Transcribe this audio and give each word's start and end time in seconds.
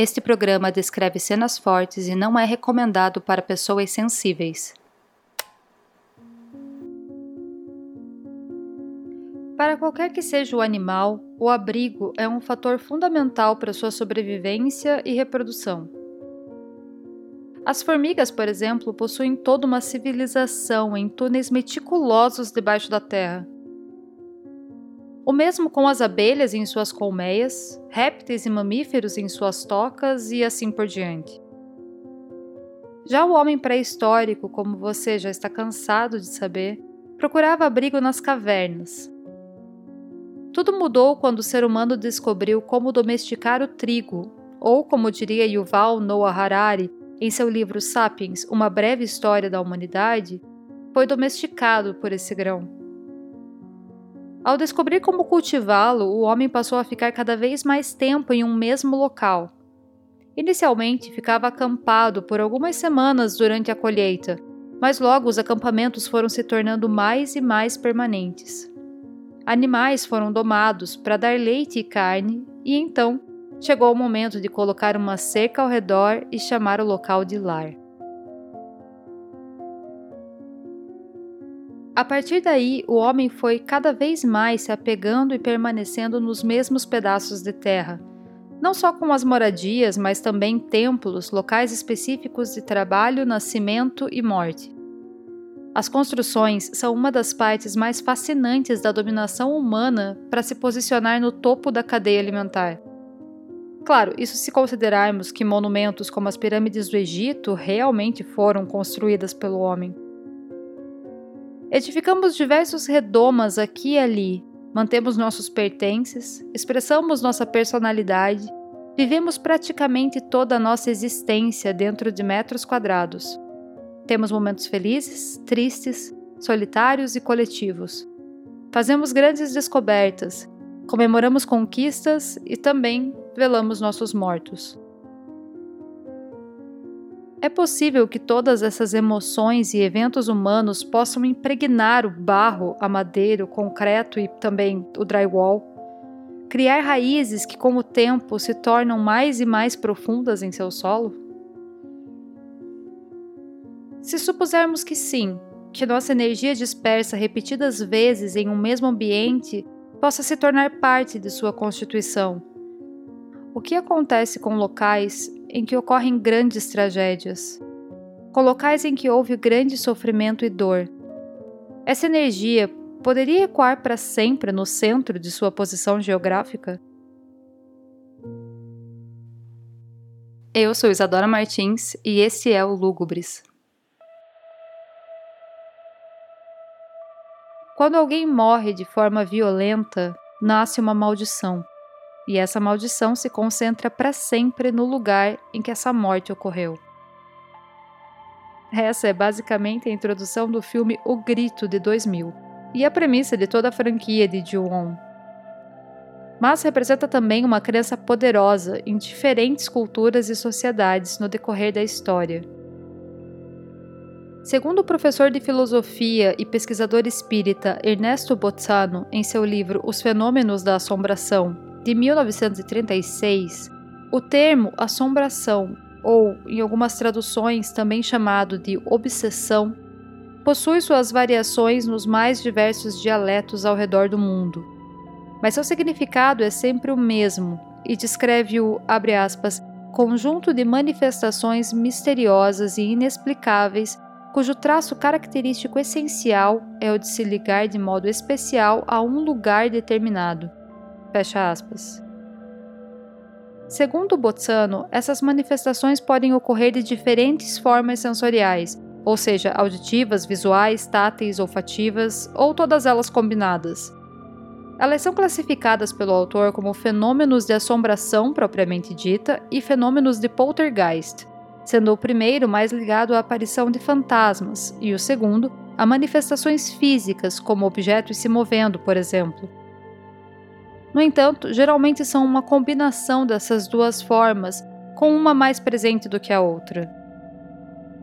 Este 0.00 0.20
programa 0.20 0.70
descreve 0.70 1.18
cenas 1.18 1.58
fortes 1.58 2.06
e 2.06 2.14
não 2.14 2.38
é 2.38 2.44
recomendado 2.44 3.20
para 3.20 3.42
pessoas 3.42 3.90
sensíveis. 3.90 4.72
Para 9.56 9.76
qualquer 9.76 10.12
que 10.12 10.22
seja 10.22 10.56
o 10.56 10.60
animal, 10.60 11.18
o 11.36 11.48
abrigo 11.48 12.12
é 12.16 12.28
um 12.28 12.40
fator 12.40 12.78
fundamental 12.78 13.56
para 13.56 13.72
sua 13.72 13.90
sobrevivência 13.90 15.02
e 15.04 15.14
reprodução. 15.14 15.90
As 17.66 17.82
formigas, 17.82 18.30
por 18.30 18.46
exemplo, 18.46 18.94
possuem 18.94 19.34
toda 19.34 19.66
uma 19.66 19.80
civilização 19.80 20.96
em 20.96 21.08
túneis 21.08 21.50
meticulosos 21.50 22.52
debaixo 22.52 22.88
da 22.88 23.00
terra. 23.00 23.48
O 25.28 25.32
mesmo 25.32 25.68
com 25.68 25.86
as 25.86 26.00
abelhas 26.00 26.54
em 26.54 26.64
suas 26.64 26.90
colmeias, 26.90 27.78
répteis 27.90 28.46
e 28.46 28.48
mamíferos 28.48 29.18
em 29.18 29.28
suas 29.28 29.62
tocas 29.62 30.32
e 30.32 30.42
assim 30.42 30.70
por 30.70 30.86
diante. 30.86 31.38
Já 33.04 33.26
o 33.26 33.34
homem 33.34 33.58
pré-histórico, 33.58 34.48
como 34.48 34.78
você 34.78 35.18
já 35.18 35.28
está 35.28 35.50
cansado 35.50 36.18
de 36.18 36.28
saber, 36.28 36.82
procurava 37.18 37.66
abrigo 37.66 38.00
nas 38.00 38.20
cavernas. 38.20 39.12
Tudo 40.54 40.72
mudou 40.78 41.14
quando 41.14 41.40
o 41.40 41.42
ser 41.42 41.62
humano 41.62 41.94
descobriu 41.94 42.62
como 42.62 42.90
domesticar 42.90 43.60
o 43.60 43.68
trigo, 43.68 44.32
ou 44.58 44.82
como 44.82 45.10
diria 45.10 45.44
Yuval 45.44 46.00
Noah 46.00 46.32
Harari 46.32 46.90
em 47.20 47.30
seu 47.30 47.50
livro 47.50 47.82
Sapiens, 47.82 48.44
Uma 48.44 48.70
Breve 48.70 49.04
História 49.04 49.50
da 49.50 49.60
Humanidade, 49.60 50.40
foi 50.94 51.06
domesticado 51.06 51.96
por 51.96 52.14
esse 52.14 52.34
grão. 52.34 52.77
Ao 54.48 54.56
descobrir 54.56 55.00
como 55.00 55.26
cultivá-lo, 55.26 56.06
o 56.06 56.22
homem 56.22 56.48
passou 56.48 56.78
a 56.78 56.84
ficar 56.84 57.12
cada 57.12 57.36
vez 57.36 57.64
mais 57.64 57.92
tempo 57.92 58.32
em 58.32 58.42
um 58.42 58.54
mesmo 58.54 58.96
local. 58.96 59.52
Inicialmente 60.34 61.12
ficava 61.12 61.48
acampado 61.48 62.22
por 62.22 62.40
algumas 62.40 62.74
semanas 62.74 63.36
durante 63.36 63.70
a 63.70 63.76
colheita, 63.76 64.38
mas 64.80 65.00
logo 65.00 65.28
os 65.28 65.38
acampamentos 65.38 66.06
foram 66.06 66.30
se 66.30 66.42
tornando 66.42 66.88
mais 66.88 67.36
e 67.36 67.42
mais 67.42 67.76
permanentes. 67.76 68.72
Animais 69.44 70.06
foram 70.06 70.32
domados 70.32 70.96
para 70.96 71.18
dar 71.18 71.38
leite 71.38 71.80
e 71.80 71.84
carne, 71.84 72.42
e 72.64 72.74
então 72.74 73.20
chegou 73.60 73.92
o 73.92 73.94
momento 73.94 74.40
de 74.40 74.48
colocar 74.48 74.96
uma 74.96 75.18
cerca 75.18 75.60
ao 75.60 75.68
redor 75.68 76.26
e 76.32 76.38
chamar 76.38 76.80
o 76.80 76.86
local 76.86 77.22
de 77.22 77.38
lar. 77.38 77.74
A 81.98 82.04
partir 82.04 82.40
daí, 82.40 82.84
o 82.86 82.94
homem 82.94 83.28
foi 83.28 83.58
cada 83.58 83.92
vez 83.92 84.22
mais 84.22 84.62
se 84.62 84.70
apegando 84.70 85.34
e 85.34 85.38
permanecendo 85.38 86.20
nos 86.20 86.44
mesmos 86.44 86.86
pedaços 86.86 87.42
de 87.42 87.52
terra, 87.52 88.00
não 88.62 88.72
só 88.72 88.92
com 88.92 89.12
as 89.12 89.24
moradias, 89.24 89.98
mas 89.98 90.20
também 90.20 90.60
templos, 90.60 91.32
locais 91.32 91.72
específicos 91.72 92.54
de 92.54 92.62
trabalho, 92.62 93.26
nascimento 93.26 94.08
e 94.12 94.22
morte. 94.22 94.72
As 95.74 95.88
construções 95.88 96.70
são 96.72 96.94
uma 96.94 97.10
das 97.10 97.32
partes 97.32 97.74
mais 97.74 98.00
fascinantes 98.00 98.80
da 98.80 98.92
dominação 98.92 99.50
humana 99.58 100.16
para 100.30 100.44
se 100.44 100.54
posicionar 100.54 101.20
no 101.20 101.32
topo 101.32 101.72
da 101.72 101.82
cadeia 101.82 102.20
alimentar. 102.20 102.80
Claro, 103.84 104.14
isso 104.16 104.36
se 104.36 104.52
considerarmos 104.52 105.32
que 105.32 105.44
monumentos 105.44 106.10
como 106.10 106.28
as 106.28 106.36
pirâmides 106.36 106.88
do 106.88 106.96
Egito 106.96 107.54
realmente 107.54 108.22
foram 108.22 108.66
construídas 108.66 109.34
pelo 109.34 109.58
homem. 109.58 109.92
Edificamos 111.70 112.34
diversos 112.34 112.86
redomas 112.86 113.58
aqui 113.58 113.92
e 113.92 113.98
ali, 113.98 114.44
mantemos 114.72 115.18
nossos 115.18 115.50
pertences, 115.50 116.42
expressamos 116.54 117.20
nossa 117.20 117.44
personalidade, 117.44 118.48
vivemos 118.96 119.36
praticamente 119.36 120.18
toda 120.18 120.56
a 120.56 120.58
nossa 120.58 120.90
existência 120.90 121.74
dentro 121.74 122.10
de 122.10 122.22
metros 122.22 122.64
quadrados. 122.64 123.38
Temos 124.06 124.32
momentos 124.32 124.66
felizes, 124.66 125.36
tristes, 125.44 126.14
solitários 126.40 127.14
e 127.16 127.20
coletivos. 127.20 128.08
Fazemos 128.72 129.12
grandes 129.12 129.52
descobertas, 129.52 130.48
comemoramos 130.88 131.44
conquistas 131.44 132.38
e 132.46 132.56
também 132.56 133.14
velamos 133.36 133.78
nossos 133.78 134.14
mortos. 134.14 134.78
É 137.40 137.48
possível 137.48 138.08
que 138.08 138.18
todas 138.18 138.62
essas 138.62 138.94
emoções 138.94 139.72
e 139.72 139.78
eventos 139.78 140.26
humanos 140.26 140.82
possam 140.82 141.24
impregnar 141.24 142.04
o 142.04 142.10
barro, 142.10 142.76
a 142.80 142.88
madeira, 142.88 143.44
o 143.44 143.48
concreto 143.48 144.18
e 144.18 144.26
também 144.26 144.84
o 144.98 145.04
drywall, 145.04 145.64
criar 146.48 146.80
raízes 146.80 147.46
que, 147.46 147.56
com 147.56 147.76
o 147.76 147.82
tempo, 147.82 148.38
se 148.40 148.54
tornam 148.54 148.98
mais 148.98 149.40
e 149.40 149.46
mais 149.46 149.76
profundas 149.76 150.42
em 150.42 150.50
seu 150.50 150.70
solo? 150.70 151.14
Se 154.02 154.18
supusermos 154.18 154.82
que 154.82 154.96
sim, 154.96 155.38
que 155.72 155.86
nossa 155.86 156.10
energia 156.10 156.56
dispersa 156.56 157.16
repetidas 157.16 157.80
vezes 157.80 158.34
em 158.34 158.48
um 158.48 158.56
mesmo 158.56 158.88
ambiente 158.88 159.64
possa 160.00 160.24
se 160.24 160.36
tornar 160.36 160.80
parte 160.80 161.20
de 161.20 161.30
sua 161.30 161.52
constituição, 161.52 162.42
o 163.54 163.60
que 163.60 163.74
acontece 163.74 164.40
com 164.40 164.56
locais 164.56 165.30
em 165.48 165.64
que 165.64 165.76
ocorrem 165.76 166.18
grandes 166.18 166.68
tragédias, 166.68 167.60
com 168.32 168.42
locais 168.42 168.84
em 168.84 168.94
que 168.94 169.08
houve 169.08 169.36
grande 169.36 169.76
sofrimento 169.76 170.44
e 170.44 170.50
dor. 170.50 170.88
Essa 171.86 172.06
energia 172.06 172.68
poderia 173.02 173.44
ecoar 173.44 173.82
para 173.82 173.96
sempre 173.96 174.52
no 174.52 174.66
centro 174.66 175.18
de 175.18 175.30
sua 175.30 175.50
posição 175.50 176.00
geográfica? 176.00 176.80
Eu 180.52 180.74
sou 180.74 180.90
Isadora 180.90 181.26
Martins 181.26 181.96
e 182.04 182.20
esse 182.20 182.52
é 182.52 182.64
o 182.64 182.74
Lúgubres. 182.74 183.42
Quando 187.76 187.94
alguém 187.94 188.26
morre 188.26 188.72
de 188.72 188.84
forma 188.84 189.24
violenta, 189.24 190.14
nasce 190.42 190.80
uma 190.80 190.92
maldição 190.92 191.64
e 192.28 192.36
essa 192.36 192.60
maldição 192.60 193.16
se 193.16 193.30
concentra 193.30 193.90
para 193.90 194.12
sempre 194.12 194.70
no 194.70 194.84
lugar 194.84 195.38
em 195.52 195.62
que 195.62 195.70
essa 195.70 195.94
morte 195.94 196.30
ocorreu. 196.30 196.78
Essa 198.70 199.08
é 199.08 199.14
basicamente 199.14 199.88
a 199.88 199.92
introdução 199.92 200.48
do 200.48 200.60
filme 200.60 201.00
O 201.06 201.16
Grito 201.16 201.66
de 201.66 201.78
2000 201.78 202.30
e 202.74 202.84
a 202.84 202.90
premissa 202.90 203.34
de 203.34 203.46
toda 203.46 203.70
a 203.70 203.72
franquia 203.72 204.28
de 204.28 204.44
Ju-On. 204.44 204.94
Mas 206.38 206.62
representa 206.62 207.08
também 207.08 207.46
uma 207.46 207.62
crença 207.62 207.96
poderosa 207.96 208.78
em 208.84 208.98
diferentes 208.98 209.66
culturas 209.66 210.28
e 210.28 210.36
sociedades 210.36 211.18
no 211.18 211.30
decorrer 211.30 211.72
da 211.72 211.82
história. 211.82 212.42
Segundo 214.44 214.80
o 214.80 214.84
professor 214.84 215.30
de 215.30 215.40
filosofia 215.40 216.34
e 216.38 216.44
pesquisador 216.44 217.06
espírita 217.06 217.78
Ernesto 217.82 218.36
Bozzano, 218.36 219.06
em 219.10 219.22
seu 219.22 219.46
livro 219.46 219.80
Os 219.82 220.02
Fenômenos 220.02 220.62
da 220.62 220.76
Assombração, 220.76 221.67
de 221.84 221.94
1936, 221.94 223.70
o 224.10 224.20
termo 224.20 224.72
assombração, 224.76 225.76
ou 226.02 226.36
em 226.46 226.60
algumas 226.60 226.96
traduções 226.98 227.72
também 227.72 228.02
chamado 228.02 228.58
de 228.58 228.80
obsessão, 228.84 229.74
possui 230.44 230.80
suas 230.80 231.12
variações 231.12 231.86
nos 231.86 232.06
mais 232.06 232.42
diversos 232.42 233.00
dialetos 233.02 233.64
ao 233.64 233.76
redor 233.76 234.08
do 234.08 234.18
mundo. 234.18 234.64
Mas 235.42 235.54
seu 235.54 235.62
significado 235.62 236.42
é 236.42 236.50
sempre 236.50 236.90
o 236.90 236.96
mesmo 236.96 237.60
e 237.84 237.96
descreve 237.96 238.60
o, 238.60 238.80
abre 238.88 239.14
aspas, 239.14 239.62
conjunto 239.92 240.54
de 240.54 240.64
manifestações 240.64 241.72
misteriosas 241.72 242.78
e 242.78 242.82
inexplicáveis 242.82 243.98
cujo 244.32 244.54
traço 244.54 244.94
característico 244.94 245.78
essencial 245.78 246.62
é 246.80 246.92
o 246.92 246.98
de 246.98 247.08
se 247.08 247.24
ligar 247.24 247.66
de 247.66 247.78
modo 247.78 248.08
especial 248.08 248.84
a 248.86 249.00
um 249.02 249.20
lugar 249.20 249.68
determinado. 249.70 250.57
Fecha 251.18 251.50
aspas. 251.50 252.00
Segundo 253.66 254.16
Bozzano, 254.16 254.86
essas 254.92 255.20
manifestações 255.20 255.98
podem 255.98 256.32
ocorrer 256.32 256.70
de 256.70 256.80
diferentes 256.80 257.58
formas 257.58 257.98
sensoriais, 257.98 258.80
ou 259.04 259.16
seja, 259.16 259.50
auditivas, 259.50 260.24
visuais, 260.24 260.86
táteis, 260.86 261.40
olfativas, 261.40 262.30
ou 262.36 262.54
todas 262.54 262.86
elas 262.86 263.10
combinadas. 263.10 263.92
Elas 264.78 265.02
são 265.02 265.12
classificadas 265.12 265.92
pelo 265.92 266.12
autor 266.12 266.52
como 266.52 266.72
fenômenos 266.72 267.44
de 267.46 267.52
assombração 267.52 268.32
propriamente 268.32 268.94
dita 268.94 269.42
e 269.50 269.60
fenômenos 269.60 270.20
de 270.20 270.28
poltergeist, 270.28 271.26
sendo 271.64 271.92
o 271.92 271.96
primeiro 271.96 272.48
mais 272.48 272.70
ligado 272.70 273.12
à 273.12 273.18
aparição 273.18 273.72
de 273.72 273.80
fantasmas 273.80 274.72
e 274.80 274.94
o 274.94 274.98
segundo 275.00 275.50
a 275.76 275.84
manifestações 275.84 276.72
físicas, 276.72 277.40
como 277.40 277.66
objetos 277.66 278.18
se 278.18 278.28
movendo, 278.28 278.78
por 278.78 278.96
exemplo. 278.96 279.67
No 280.94 281.00
entanto, 281.00 281.52
geralmente 281.52 282.04
são 282.04 282.24
uma 282.24 282.42
combinação 282.42 283.26
dessas 283.26 283.68
duas 283.68 284.00
formas, 284.00 284.64
com 284.94 285.14
uma 285.14 285.32
mais 285.34 285.60
presente 285.60 286.08
do 286.08 286.18
que 286.18 286.32
a 286.32 286.40
outra. 286.40 286.90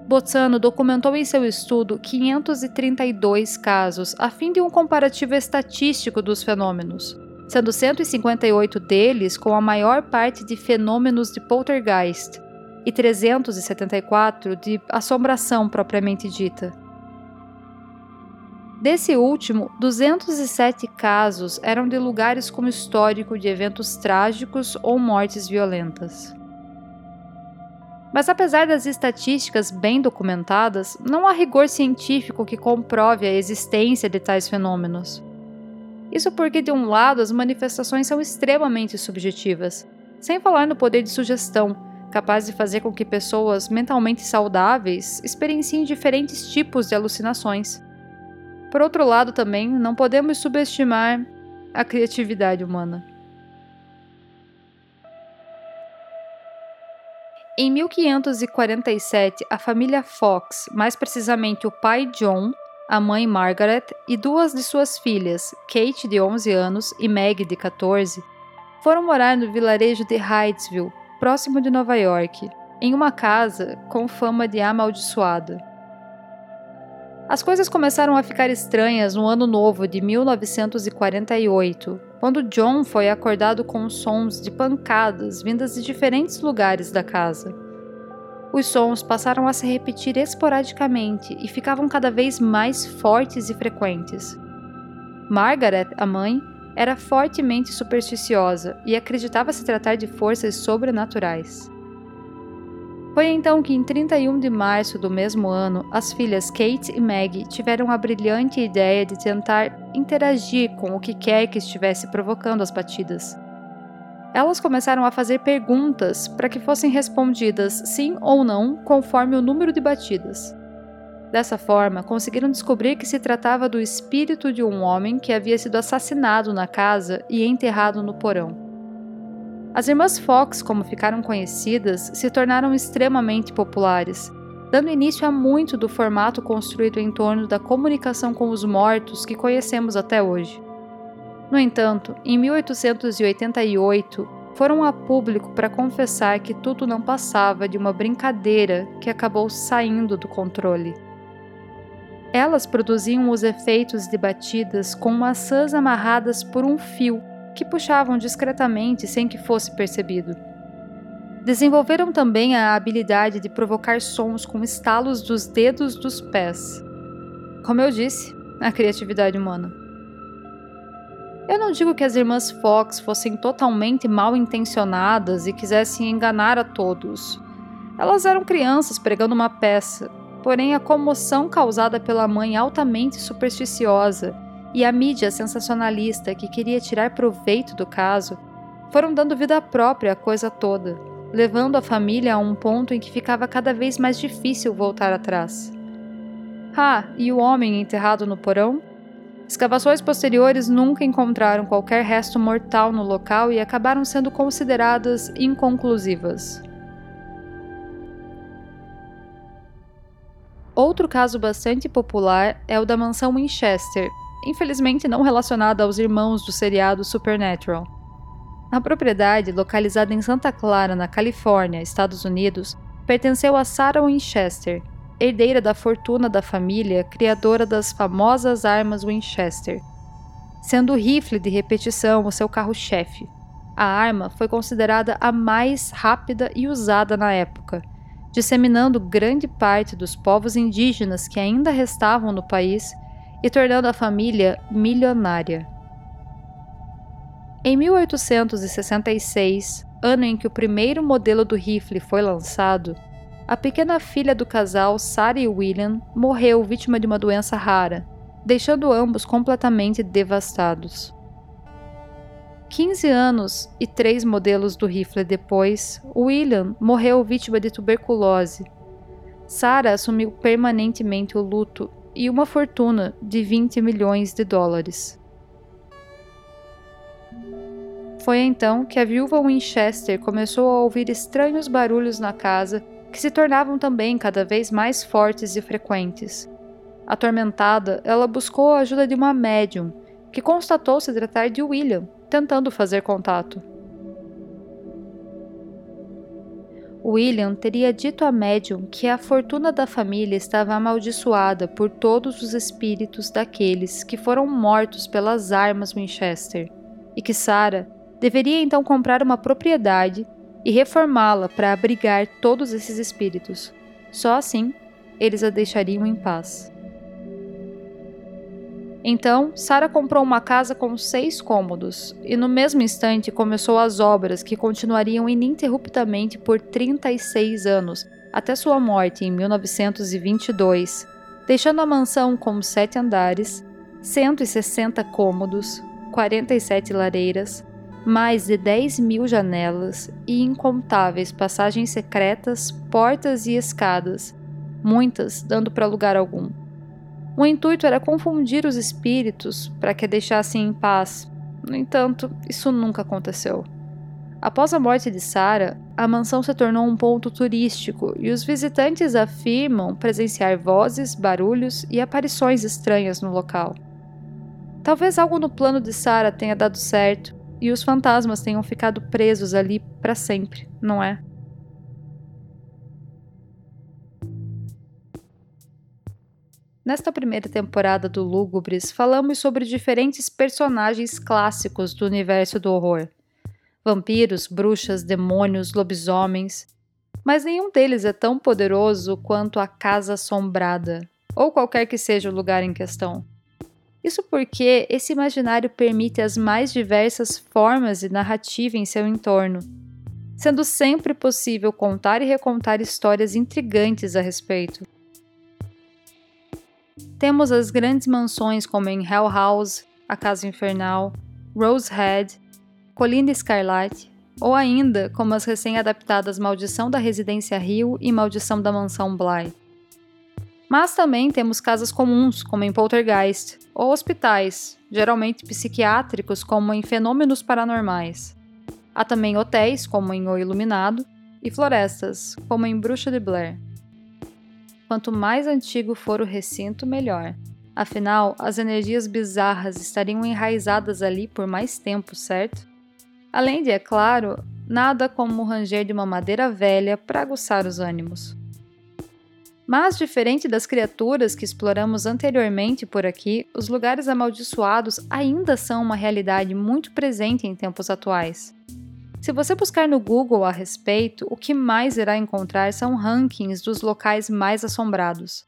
Bozzano 0.07 0.59
documentou 0.59 1.15
em 1.15 1.25
seu 1.25 1.43
estudo 1.43 1.97
532 1.97 3.57
casos 3.57 4.15
a 4.19 4.29
fim 4.29 4.53
de 4.53 4.61
um 4.61 4.69
comparativo 4.69 5.33
estatístico 5.33 6.21
dos 6.21 6.43
fenômenos, 6.43 7.17
sendo 7.47 7.73
158 7.73 8.79
deles 8.79 9.35
com 9.35 9.55
a 9.55 9.61
maior 9.61 10.03
parte 10.03 10.45
de 10.45 10.55
fenômenos 10.55 11.31
de 11.31 11.41
poltergeist 11.41 12.39
e 12.85 12.91
374 12.91 14.55
de 14.55 14.79
assombração 14.89 15.67
propriamente 15.67 16.29
dita. 16.29 16.84
Desse 18.85 19.15
último, 19.15 19.71
207 19.79 20.85
casos 20.85 21.59
eram 21.63 21.87
de 21.87 21.97
lugares 21.97 22.51
com 22.51 22.67
histórico 22.67 23.35
de 23.35 23.47
eventos 23.47 23.97
trágicos 23.97 24.77
ou 24.83 24.99
mortes 24.99 25.49
violentas. 25.49 26.35
Mas 28.13 28.29
apesar 28.29 28.67
das 28.67 28.85
estatísticas 28.85 29.71
bem 29.71 29.99
documentadas, 29.99 30.95
não 31.03 31.25
há 31.25 31.31
rigor 31.31 31.67
científico 31.67 32.45
que 32.45 32.55
comprove 32.55 33.25
a 33.25 33.33
existência 33.33 34.07
de 34.07 34.19
tais 34.19 34.47
fenômenos. 34.47 35.23
Isso 36.11 36.31
porque, 36.31 36.61
de 36.61 36.71
um 36.71 36.85
lado, 36.85 37.23
as 37.23 37.31
manifestações 37.31 38.05
são 38.05 38.21
extremamente 38.21 38.99
subjetivas, 38.99 39.87
sem 40.19 40.39
falar 40.39 40.67
no 40.67 40.75
poder 40.75 41.01
de 41.01 41.09
sugestão, 41.09 41.75
capaz 42.11 42.45
de 42.45 42.53
fazer 42.53 42.81
com 42.81 42.93
que 42.93 43.03
pessoas 43.03 43.67
mentalmente 43.67 44.21
saudáveis 44.21 45.23
experienciem 45.23 45.85
diferentes 45.85 46.51
tipos 46.51 46.87
de 46.87 46.93
alucinações. 46.93 47.83
Por 48.75 48.81
outro 48.81 49.05
lado, 49.05 49.31
também, 49.31 49.69
não 49.69 49.95
podemos 49.95 50.37
subestimar 50.37 51.25
a 51.73 51.85
criatividade 51.85 52.61
humana. 52.61 53.07
Em 57.57 57.71
1547, 57.71 59.45
a 59.49 59.57
família 59.57 60.03
Fox, 60.03 60.65
mais 60.73 60.93
precisamente 60.93 61.65
o 61.65 61.71
pai 61.71 62.05
John, 62.07 62.51
a 62.89 62.99
mãe 62.99 63.25
Margaret 63.25 63.85
e 64.09 64.17
duas 64.17 64.53
de 64.53 64.61
suas 64.61 64.99
filhas, 64.99 65.55
Kate, 65.71 66.05
de 66.05 66.19
11 66.19 66.51
anos, 66.51 66.93
e 66.99 67.07
Meg, 67.07 67.45
de 67.45 67.55
14, 67.55 68.21
foram 68.83 69.05
morar 69.05 69.37
no 69.37 69.53
vilarejo 69.53 70.05
de 70.05 70.17
Hydesville, 70.17 70.91
próximo 71.17 71.61
de 71.61 71.69
Nova 71.69 71.95
York, 71.95 72.49
em 72.81 72.93
uma 72.93 73.13
casa 73.13 73.77
com 73.87 74.05
fama 74.05 74.49
de 74.49 74.59
amaldiçoada. 74.59 75.74
As 77.27 77.41
coisas 77.41 77.67
começaram 77.67 78.15
a 78.15 78.21
ficar 78.21 78.51
estranhas 78.51 79.15
no 79.15 79.25
ano 79.25 79.47
novo 79.47 79.87
de 79.87 79.99
1948, 79.99 81.99
quando 82.19 82.43
John 82.43 82.83
foi 82.83 83.09
acordado 83.09 83.63
com 83.63 83.89
sons 83.89 84.39
de 84.39 84.51
pancadas 84.51 85.41
vindas 85.41 85.73
de 85.73 85.81
diferentes 85.81 86.39
lugares 86.39 86.91
da 86.91 87.03
casa. 87.03 87.51
Os 88.53 88.67
sons 88.67 89.01
passaram 89.01 89.47
a 89.47 89.53
se 89.53 89.65
repetir 89.65 90.17
esporadicamente 90.17 91.35
e 91.39 91.47
ficavam 91.47 91.89
cada 91.89 92.11
vez 92.11 92.39
mais 92.39 92.85
fortes 92.85 93.49
e 93.49 93.55
frequentes. 93.55 94.37
Margaret, 95.27 95.87
a 95.97 96.05
mãe, 96.05 96.39
era 96.75 96.95
fortemente 96.95 97.73
supersticiosa 97.73 98.77
e 98.85 98.95
acreditava 98.95 99.51
se 99.51 99.65
tratar 99.65 99.95
de 99.95 100.05
forças 100.05 100.53
sobrenaturais. 100.55 101.71
Foi 103.15 103.27
então 103.27 103.63
que, 103.63 103.73
em 103.73 103.81
31 103.81 104.37
de 104.41 104.49
março 104.49 104.99
do 104.99 105.09
mesmo 105.09 105.47
ano, 105.47 105.87
as 105.89 106.11
filhas 106.11 106.51
Kate 106.51 106.91
e 106.93 106.99
Maggie 106.99 107.47
tiveram 107.47 107.89
a 107.89 107.97
brilhante 107.97 108.59
ideia 108.59 109.05
de 109.05 109.17
tentar 109.17 109.71
interagir 109.93 110.75
com 110.75 110.93
o 110.93 110.99
que 110.99 111.13
quer 111.13 111.47
que 111.47 111.57
estivesse 111.57 112.11
provocando 112.11 112.61
as 112.61 112.69
batidas. 112.69 113.39
Elas 114.33 114.59
começaram 114.59 115.05
a 115.05 115.11
fazer 115.11 115.39
perguntas 115.39 116.27
para 116.27 116.49
que 116.49 116.59
fossem 116.59 116.91
respondidas 116.91 117.83
sim 117.85 118.17
ou 118.19 118.43
não 118.43 118.75
conforme 118.83 119.37
o 119.37 119.41
número 119.41 119.71
de 119.71 119.79
batidas. 119.79 120.53
Dessa 121.31 121.57
forma, 121.57 122.03
conseguiram 122.03 122.51
descobrir 122.51 122.97
que 122.97 123.07
se 123.07 123.17
tratava 123.17 123.69
do 123.69 123.79
espírito 123.79 124.51
de 124.51 124.61
um 124.61 124.81
homem 124.81 125.19
que 125.19 125.31
havia 125.31 125.57
sido 125.57 125.77
assassinado 125.77 126.53
na 126.53 126.67
casa 126.67 127.23
e 127.29 127.45
enterrado 127.45 128.03
no 128.03 128.13
porão. 128.13 128.64
As 129.75 129.89
irmãs 129.89 130.17
Fox, 130.17 130.61
como 130.61 130.85
ficaram 130.85 131.21
conhecidas, 131.21 132.09
se 132.13 132.29
tornaram 132.29 132.73
extremamente 132.73 133.51
populares, 133.51 134.31
dando 134.71 134.89
início 134.89 135.27
a 135.27 135.31
muito 135.31 135.75
do 135.75 135.89
formato 135.89 136.41
construído 136.41 136.97
em 136.97 137.11
torno 137.11 137.45
da 137.45 137.59
comunicação 137.59 138.33
com 138.33 138.51
os 138.51 138.63
mortos 138.63 139.25
que 139.25 139.35
conhecemos 139.35 139.97
até 139.97 140.23
hoje. 140.23 140.63
No 141.51 141.59
entanto, 141.59 142.15
em 142.23 142.37
1888, 142.37 144.25
foram 144.53 144.81
a 144.81 144.93
público 144.93 145.49
para 145.49 145.69
confessar 145.69 146.39
que 146.39 146.53
tudo 146.53 146.87
não 146.87 147.01
passava 147.01 147.67
de 147.67 147.77
uma 147.77 147.91
brincadeira 147.91 148.87
que 149.01 149.09
acabou 149.09 149.49
saindo 149.49 150.15
do 150.15 150.29
controle. 150.29 150.93
Elas 152.31 152.65
produziam 152.65 153.29
os 153.29 153.43
efeitos 153.43 154.07
de 154.07 154.17
batidas 154.17 154.95
com 154.95 155.11
maçãs 155.11 155.73
amarradas 155.73 156.45
por 156.45 156.63
um 156.63 156.77
fio 156.77 157.21
que 157.55 157.65
puxavam 157.65 158.17
discretamente 158.17 159.07
sem 159.07 159.27
que 159.27 159.37
fosse 159.37 159.75
percebido. 159.75 160.35
Desenvolveram 161.43 162.11
também 162.11 162.55
a 162.55 162.75
habilidade 162.75 163.39
de 163.39 163.49
provocar 163.49 164.01
sons 164.01 164.45
com 164.45 164.63
estalos 164.63 165.21
dos 165.21 165.47
dedos 165.47 165.95
dos 165.95 166.19
pés. 166.19 166.83
Como 167.63 167.81
eu 167.81 167.89
disse, 167.89 168.35
a 168.59 168.71
criatividade 168.71 169.37
humana. 169.37 169.71
Eu 171.47 171.59
não 171.59 171.71
digo 171.71 171.93
que 171.95 172.03
as 172.03 172.15
irmãs 172.15 172.51
Fox 172.51 172.99
fossem 172.99 173.37
totalmente 173.37 174.07
mal 174.07 174.35
intencionadas 174.35 175.47
e 175.47 175.53
quisessem 175.53 176.09
enganar 176.09 176.57
a 176.57 176.63
todos. 176.63 177.39
Elas 177.97 178.25
eram 178.25 178.43
crianças 178.43 178.99
pregando 178.99 179.35
uma 179.35 179.49
peça, 179.49 180.09
porém 180.43 180.73
a 180.73 180.79
comoção 180.79 181.47
causada 181.47 181.99
pela 181.99 182.27
mãe 182.27 182.57
altamente 182.57 183.21
supersticiosa 183.21 184.44
e 184.75 184.83
a 184.83 184.91
mídia 184.91 185.31
sensacionalista 185.31 186.35
que 186.35 186.49
queria 186.49 186.81
tirar 186.81 187.11
proveito 187.11 187.77
do 187.77 187.85
caso 187.85 188.37
foram 188.91 189.13
dando 189.13 189.33
vida 189.33 189.61
própria 189.61 190.11
à 190.11 190.15
coisa 190.17 190.51
toda, 190.51 190.99
levando 191.31 191.77
a 191.77 191.81
família 191.81 192.35
a 192.35 192.37
um 192.37 192.53
ponto 192.53 192.93
em 192.93 192.99
que 192.99 193.09
ficava 193.09 193.47
cada 193.47 193.73
vez 193.73 193.97
mais 193.97 194.19
difícil 194.19 194.73
voltar 194.73 195.13
atrás. 195.13 195.71
Ah, 196.75 197.05
e 197.17 197.31
o 197.31 197.37
homem 197.37 197.79
enterrado 197.79 198.27
no 198.27 198.35
porão? 198.35 198.81
Escavações 199.47 200.01
posteriores 200.01 200.67
nunca 200.67 201.05
encontraram 201.05 201.65
qualquer 201.65 202.03
resto 202.03 202.37
mortal 202.37 202.91
no 202.91 203.01
local 203.01 203.53
e 203.53 203.61
acabaram 203.61 204.03
sendo 204.03 204.29
consideradas 204.29 205.31
inconclusivas. 205.37 206.61
Outro 210.75 211.07
caso 211.07 211.39
bastante 211.39 211.87
popular 211.87 212.61
é 212.67 212.77
o 212.77 212.85
da 212.85 212.97
mansão 212.97 213.33
Winchester, 213.35 214.09
infelizmente 214.45 215.07
não 215.07 215.21
relacionada 215.21 215.83
aos 215.83 215.97
irmãos 215.97 216.45
do 216.45 216.51
seriado 216.51 217.03
Supernatural. 217.03 217.85
A 218.71 218.79
propriedade, 218.79 219.51
localizada 219.51 220.13
em 220.13 220.21
Santa 220.21 220.51
Clara, 220.51 220.95
na 220.95 221.07
Califórnia, 221.07 221.81
Estados 221.81 222.25
Unidos, 222.25 222.77
pertenceu 223.05 223.55
a 223.55 223.63
Sarah 223.63 224.05
Winchester, 224.05 224.81
herdeira 225.19 225.61
da 225.61 225.73
fortuna 225.73 226.27
da 226.29 226.41
família, 226.41 227.03
criadora 227.03 227.65
das 227.65 227.91
famosas 227.91 228.65
armas 228.65 229.03
Winchester, 229.03 229.81
sendo 230.61 230.93
o 230.93 230.97
rifle 230.97 231.39
de 231.39 231.49
repetição 231.49 232.25
o 232.25 232.31
seu 232.31 232.49
carro-chefe. 232.49 233.29
A 233.77 233.85
arma 233.85 234.29
foi 234.29 234.47
considerada 234.47 235.17
a 235.19 235.31
mais 235.31 235.91
rápida 235.91 236.51
e 236.55 236.67
usada 236.67 237.15
na 237.15 237.31
época, 237.31 237.81
disseminando 238.31 238.99
grande 238.99 239.47
parte 239.47 239.95
dos 239.95 240.15
povos 240.15 240.55
indígenas 240.55 241.27
que 241.27 241.39
ainda 241.39 241.71
restavam 241.71 242.31
no 242.31 242.45
país 242.45 242.93
e 243.43 243.49
tornando 243.49 243.87
a 243.87 243.93
família 243.93 244.59
milionária. 244.69 245.67
Em 247.63 247.75
1866, 247.77 249.85
ano 250.01 250.23
em 250.23 250.37
que 250.37 250.45
o 250.45 250.51
primeiro 250.51 251.03
modelo 251.03 251.43
do 251.43 251.55
rifle 251.55 251.99
foi 251.99 252.21
lançado, 252.21 252.95
a 253.47 253.55
pequena 253.55 253.99
filha 253.99 254.33
do 254.33 254.43
casal, 254.43 254.97
Sarah 254.97 255.39
e 255.39 255.47
William, 255.47 256.01
morreu 256.15 256.63
vítima 256.63 256.99
de 256.99 257.05
uma 257.05 257.19
doença 257.19 257.55
rara, 257.55 258.03
deixando 258.43 258.91
ambos 258.91 259.23
completamente 259.23 260.01
devastados. 260.01 261.13
15 262.69 263.07
anos 263.07 263.69
e 263.79 263.85
três 263.85 264.23
modelos 264.23 264.75
do 264.75 264.87
rifle 264.87 265.23
depois, 265.23 266.01
William 266.15 266.75
morreu 266.79 267.23
vítima 267.23 267.59
de 267.59 267.69
tuberculose. 267.69 268.65
Sarah 269.45 269.93
assumiu 269.93 270.31
permanentemente 270.31 271.37
o 271.37 271.41
luto 271.41 271.91
e 272.15 272.29
uma 272.29 272.45
fortuna 272.45 273.13
de 273.21 273.43
20 273.43 273.81
milhões 273.81 274.33
de 274.33 274.45
dólares. 274.45 275.19
Foi 278.23 278.39
então 278.39 278.85
que 278.85 278.99
a 278.99 279.05
viúva 279.05 279.41
Winchester 279.41 280.19
começou 280.19 280.67
a 280.69 280.81
ouvir 280.81 281.09
estranhos 281.09 281.67
barulhos 281.67 282.19
na 282.19 282.33
casa 282.33 282.83
que 283.11 283.19
se 283.19 283.29
tornavam 283.29 283.77
também 283.77 284.17
cada 284.17 284.43
vez 284.43 284.71
mais 284.71 285.03
fortes 285.03 285.55
e 285.55 285.61
frequentes. 285.61 286.49
Atormentada, 287.05 288.01
ela 288.03 288.25
buscou 288.25 288.73
a 288.73 288.79
ajuda 288.79 289.05
de 289.05 289.13
uma 289.13 289.33
médium, 289.33 289.93
que 290.31 290.41
constatou 290.41 290.99
se 290.99 291.13
tratar 291.13 291.49
de 291.49 291.61
William, 291.61 292.07
tentando 292.29 292.71
fazer 292.71 293.03
contato. 293.03 293.61
William 297.07 297.53
teria 297.53 297.93
dito 297.93 298.25
a 298.25 298.31
médium 298.31 298.87
que 298.89 299.07
a 299.07 299.15
fortuna 299.15 299.71
da 299.71 299.85
família 299.85 300.35
estava 300.35 300.73
amaldiçoada 300.73 301.67
por 301.67 301.87
todos 301.87 302.41
os 302.41 302.55
espíritos 302.55 303.29
daqueles 303.29 304.03
que 304.03 304.17
foram 304.17 304.47
mortos 304.47 305.05
pelas 305.05 305.51
armas 305.51 305.93
Winchester. 305.93 306.71
e 307.15 307.21
que 307.21 307.33
Sara 307.33 307.87
deveria 308.19 308.59
então 308.61 308.83
comprar 308.83 309.21
uma 309.21 309.37
propriedade 309.37 310.25
e 310.65 310.71
reformá-la 310.71 311.47
para 311.47 311.71
abrigar 311.71 312.27
todos 312.41 312.73
esses 312.73 312.97
espíritos. 312.97 313.71
Só 314.11 314.33
assim 314.33 314.73
eles 315.19 315.43
a 315.43 315.49
deixariam 315.49 316.05
em 316.05 316.15
paz. 316.15 316.74
Então, 319.07 319.51
Sara 319.55 319.87
comprou 319.87 320.23
uma 320.23 320.41
casa 320.41 320.73
com 320.73 320.97
seis 320.97 321.39
cômodos 321.39 322.15
e, 322.23 322.35
no 322.35 322.49
mesmo 322.49 322.81
instante, 322.81 323.31
começou 323.31 323.77
as 323.77 323.99
obras 323.99 324.41
que 324.41 324.57
continuariam 324.57 325.29
ininterruptamente 325.29 326.39
por 326.39 326.59
36 326.59 327.67
anos, 327.67 328.09
até 328.33 328.55
sua 328.55 328.79
morte 328.79 329.23
em 329.23 329.29
1922, 329.29 331.07
deixando 331.45 331.81
a 331.81 331.85
mansão 331.85 332.35
com 332.35 332.59
sete 332.63 332.97
andares, 332.97 333.63
160 334.01 335.03
cômodos, 335.03 335.83
47 336.11 336.91
lareiras, 336.91 337.63
mais 338.07 338.47
de 338.47 338.57
10 338.57 338.97
mil 339.01 339.27
janelas 339.27 340.09
e 340.25 340.41
incontáveis 340.41 341.31
passagens 341.31 341.91
secretas, 341.91 342.71
portas 342.71 343.45
e 343.45 343.55
escadas, 343.55 344.33
muitas 344.83 345.43
dando 345.43 345.69
para 345.69 345.85
lugar 345.85 346.17
algum. 346.17 346.64
O 347.37 347.45
intuito 347.45 347.85
era 347.85 347.99
confundir 347.99 348.65
os 348.65 348.75
espíritos 348.75 349.71
para 349.79 349.93
que 349.93 350.05
a 350.05 350.07
deixassem 350.07 350.67
em 350.67 350.73
paz. 350.73 351.29
No 351.67 351.75
entanto, 351.75 352.29
isso 352.49 352.71
nunca 352.71 353.01
aconteceu. 353.01 353.65
Após 354.41 354.73
a 354.73 354.79
morte 354.79 355.09
de 355.09 355.19
Sara, 355.19 355.77
a 355.97 356.07
mansão 356.07 356.43
se 356.43 356.53
tornou 356.53 356.85
um 356.85 356.95
ponto 356.95 357.31
turístico 357.31 358.13
e 358.19 358.29
os 358.29 358.43
visitantes 358.43 359.15
afirmam 359.15 359.95
presenciar 359.95 360.57
vozes, 360.57 361.15
barulhos 361.15 361.85
e 361.89 361.99
aparições 361.99 362.63
estranhas 362.63 363.21
no 363.21 363.31
local. 363.31 363.75
Talvez 364.83 365.17
algo 365.17 365.39
no 365.39 365.49
plano 365.49 365.81
de 365.81 365.91
Sara 365.91 366.31
tenha 366.31 366.55
dado 366.55 366.77
certo 366.77 367.35
e 367.59 367.71
os 367.71 367.81
fantasmas 367.81 368.41
tenham 368.41 368.61
ficado 368.61 369.01
presos 369.01 369.53
ali 369.53 369.79
para 369.99 370.13
sempre, 370.13 370.69
não 370.79 371.01
é? 371.01 371.19
Nesta 376.85 377.11
primeira 377.11 377.49
temporada 377.49 378.07
do 378.07 378.23
Lúgubres, 378.23 378.91
falamos 378.91 379.39
sobre 379.39 379.65
diferentes 379.65 380.29
personagens 380.29 381.17
clássicos 381.17 381.95
do 381.95 382.05
universo 382.05 382.59
do 382.59 382.71
horror: 382.71 383.07
vampiros, 383.83 384.45
bruxas, 384.45 385.01
demônios, 385.01 385.73
lobisomens. 385.73 386.67
Mas 387.23 387.43
nenhum 387.43 387.71
deles 387.71 388.05
é 388.05 388.13
tão 388.13 388.37
poderoso 388.37 389.17
quanto 389.17 389.59
a 389.59 389.65
Casa 389.65 390.13
Assombrada, 390.13 391.09
ou 391.35 391.51
qualquer 391.51 391.87
que 391.87 391.97
seja 391.97 392.29
o 392.29 392.35
lugar 392.35 392.61
em 392.61 392.71
questão. 392.71 393.25
Isso 394.03 394.21
porque 394.21 394.85
esse 394.87 395.11
imaginário 395.11 395.71
permite 395.71 396.21
as 396.21 396.37
mais 396.37 396.71
diversas 396.71 397.39
formas 397.39 398.01
de 398.01 398.09
narrativa 398.09 398.77
em 398.77 398.85
seu 398.85 399.07
entorno, 399.07 399.57
sendo 400.37 400.63
sempre 400.63 401.15
possível 401.15 401.73
contar 401.73 402.21
e 402.21 402.25
recontar 402.25 402.79
histórias 402.79 403.33
intrigantes 403.33 404.15
a 404.15 404.21
respeito. 404.21 404.85
Temos 407.17 407.51
as 407.51 407.71
grandes 407.71 408.07
mansões 408.07 408.65
como 408.65 408.89
em 408.89 409.05
Hell 409.05 409.29
House, 409.29 409.85
a 410.07 410.17
Casa 410.17 410.47
Infernal, 410.47 411.13
Rosehead, 411.55 412.39
Colina 412.93 413.33
Scarlet, 413.33 414.11
ou 414.41 414.53
ainda 414.53 415.09
como 415.09 415.33
as 415.33 415.45
recém-adaptadas 415.45 416.37
Maldição 416.37 416.91
da 416.91 416.97
Residência 416.97 417.57
Rio 417.57 417.97
e 418.01 418.11
Maldição 418.11 418.61
da 418.61 418.71
Mansão 418.71 419.15
Bly. 419.15 419.53
Mas 420.69 420.93
também 420.93 421.31
temos 421.31 421.61
casas 421.61 421.91
comuns, 421.91 422.43
como 422.43 422.63
em 422.63 422.73
Poltergeist, 422.73 423.59
ou 423.73 423.93
hospitais, 423.93 424.77
geralmente 424.91 425.45
psiquiátricos, 425.45 426.43
como 426.43 426.73
em 426.73 426.81
Fenômenos 426.81 427.41
Paranormais. 427.41 428.35
Há 428.93 429.05
também 429.05 429.37
hotéis, 429.37 429.87
como 429.87 430.13
em 430.13 430.27
O 430.27 430.37
Iluminado, 430.37 431.05
e 431.41 431.51
florestas, 431.51 432.35
como 432.49 432.65
em 432.65 432.77
Bruxa 432.77 433.11
de 433.11 433.19
Blair. 433.19 433.57
Quanto 434.87 435.11
mais 435.11 435.47
antigo 435.47 435.95
for 435.95 436.21
o 436.21 436.25
recinto, 436.25 436.85
melhor. 436.85 437.35
Afinal, 437.75 438.35
as 438.39 438.57
energias 438.57 439.07
bizarras 439.07 439.75
estariam 439.77 440.25
enraizadas 440.25 441.01
ali 441.01 441.27
por 441.27 441.45
mais 441.45 441.77
tempo, 441.77 442.15
certo? 442.15 442.65
Além 443.33 443.63
de, 443.63 443.71
é 443.71 443.79
claro, 443.79 444.41
nada 444.67 445.09
como 445.09 445.41
o 445.41 445.45
ranger 445.45 445.83
de 445.83 445.91
uma 445.91 446.05
madeira 446.05 446.49
velha 446.49 446.97
para 446.97 447.21
aguçar 447.21 447.65
os 447.65 447.79
ânimos. 447.79 448.37
Mas, 449.67 449.97
diferente 449.97 450.47
das 450.47 450.67
criaturas 450.67 451.35
que 451.35 451.43
exploramos 451.43 452.05
anteriormente 452.05 452.85
por 452.85 453.05
aqui, 453.05 453.47
os 453.53 453.67
lugares 453.67 454.07
amaldiçoados 454.07 454.99
ainda 455.09 455.57
são 455.57 455.81
uma 455.81 455.95
realidade 455.95 456.53
muito 456.53 456.91
presente 456.91 457.47
em 457.47 457.55
tempos 457.55 457.89
atuais. 457.89 458.53
Se 459.25 459.31
você 459.31 459.55
buscar 459.55 459.87
no 459.87 459.99
Google 459.99 460.45
a 460.45 460.51
respeito, 460.51 461.25
o 461.31 461.35
que 461.35 461.51
mais 461.51 461.97
irá 461.97 462.15
encontrar 462.15 462.71
são 462.71 462.93
rankings 462.93 463.63
dos 463.65 463.81
locais 463.81 464.29
mais 464.29 464.63
assombrados. 464.63 465.43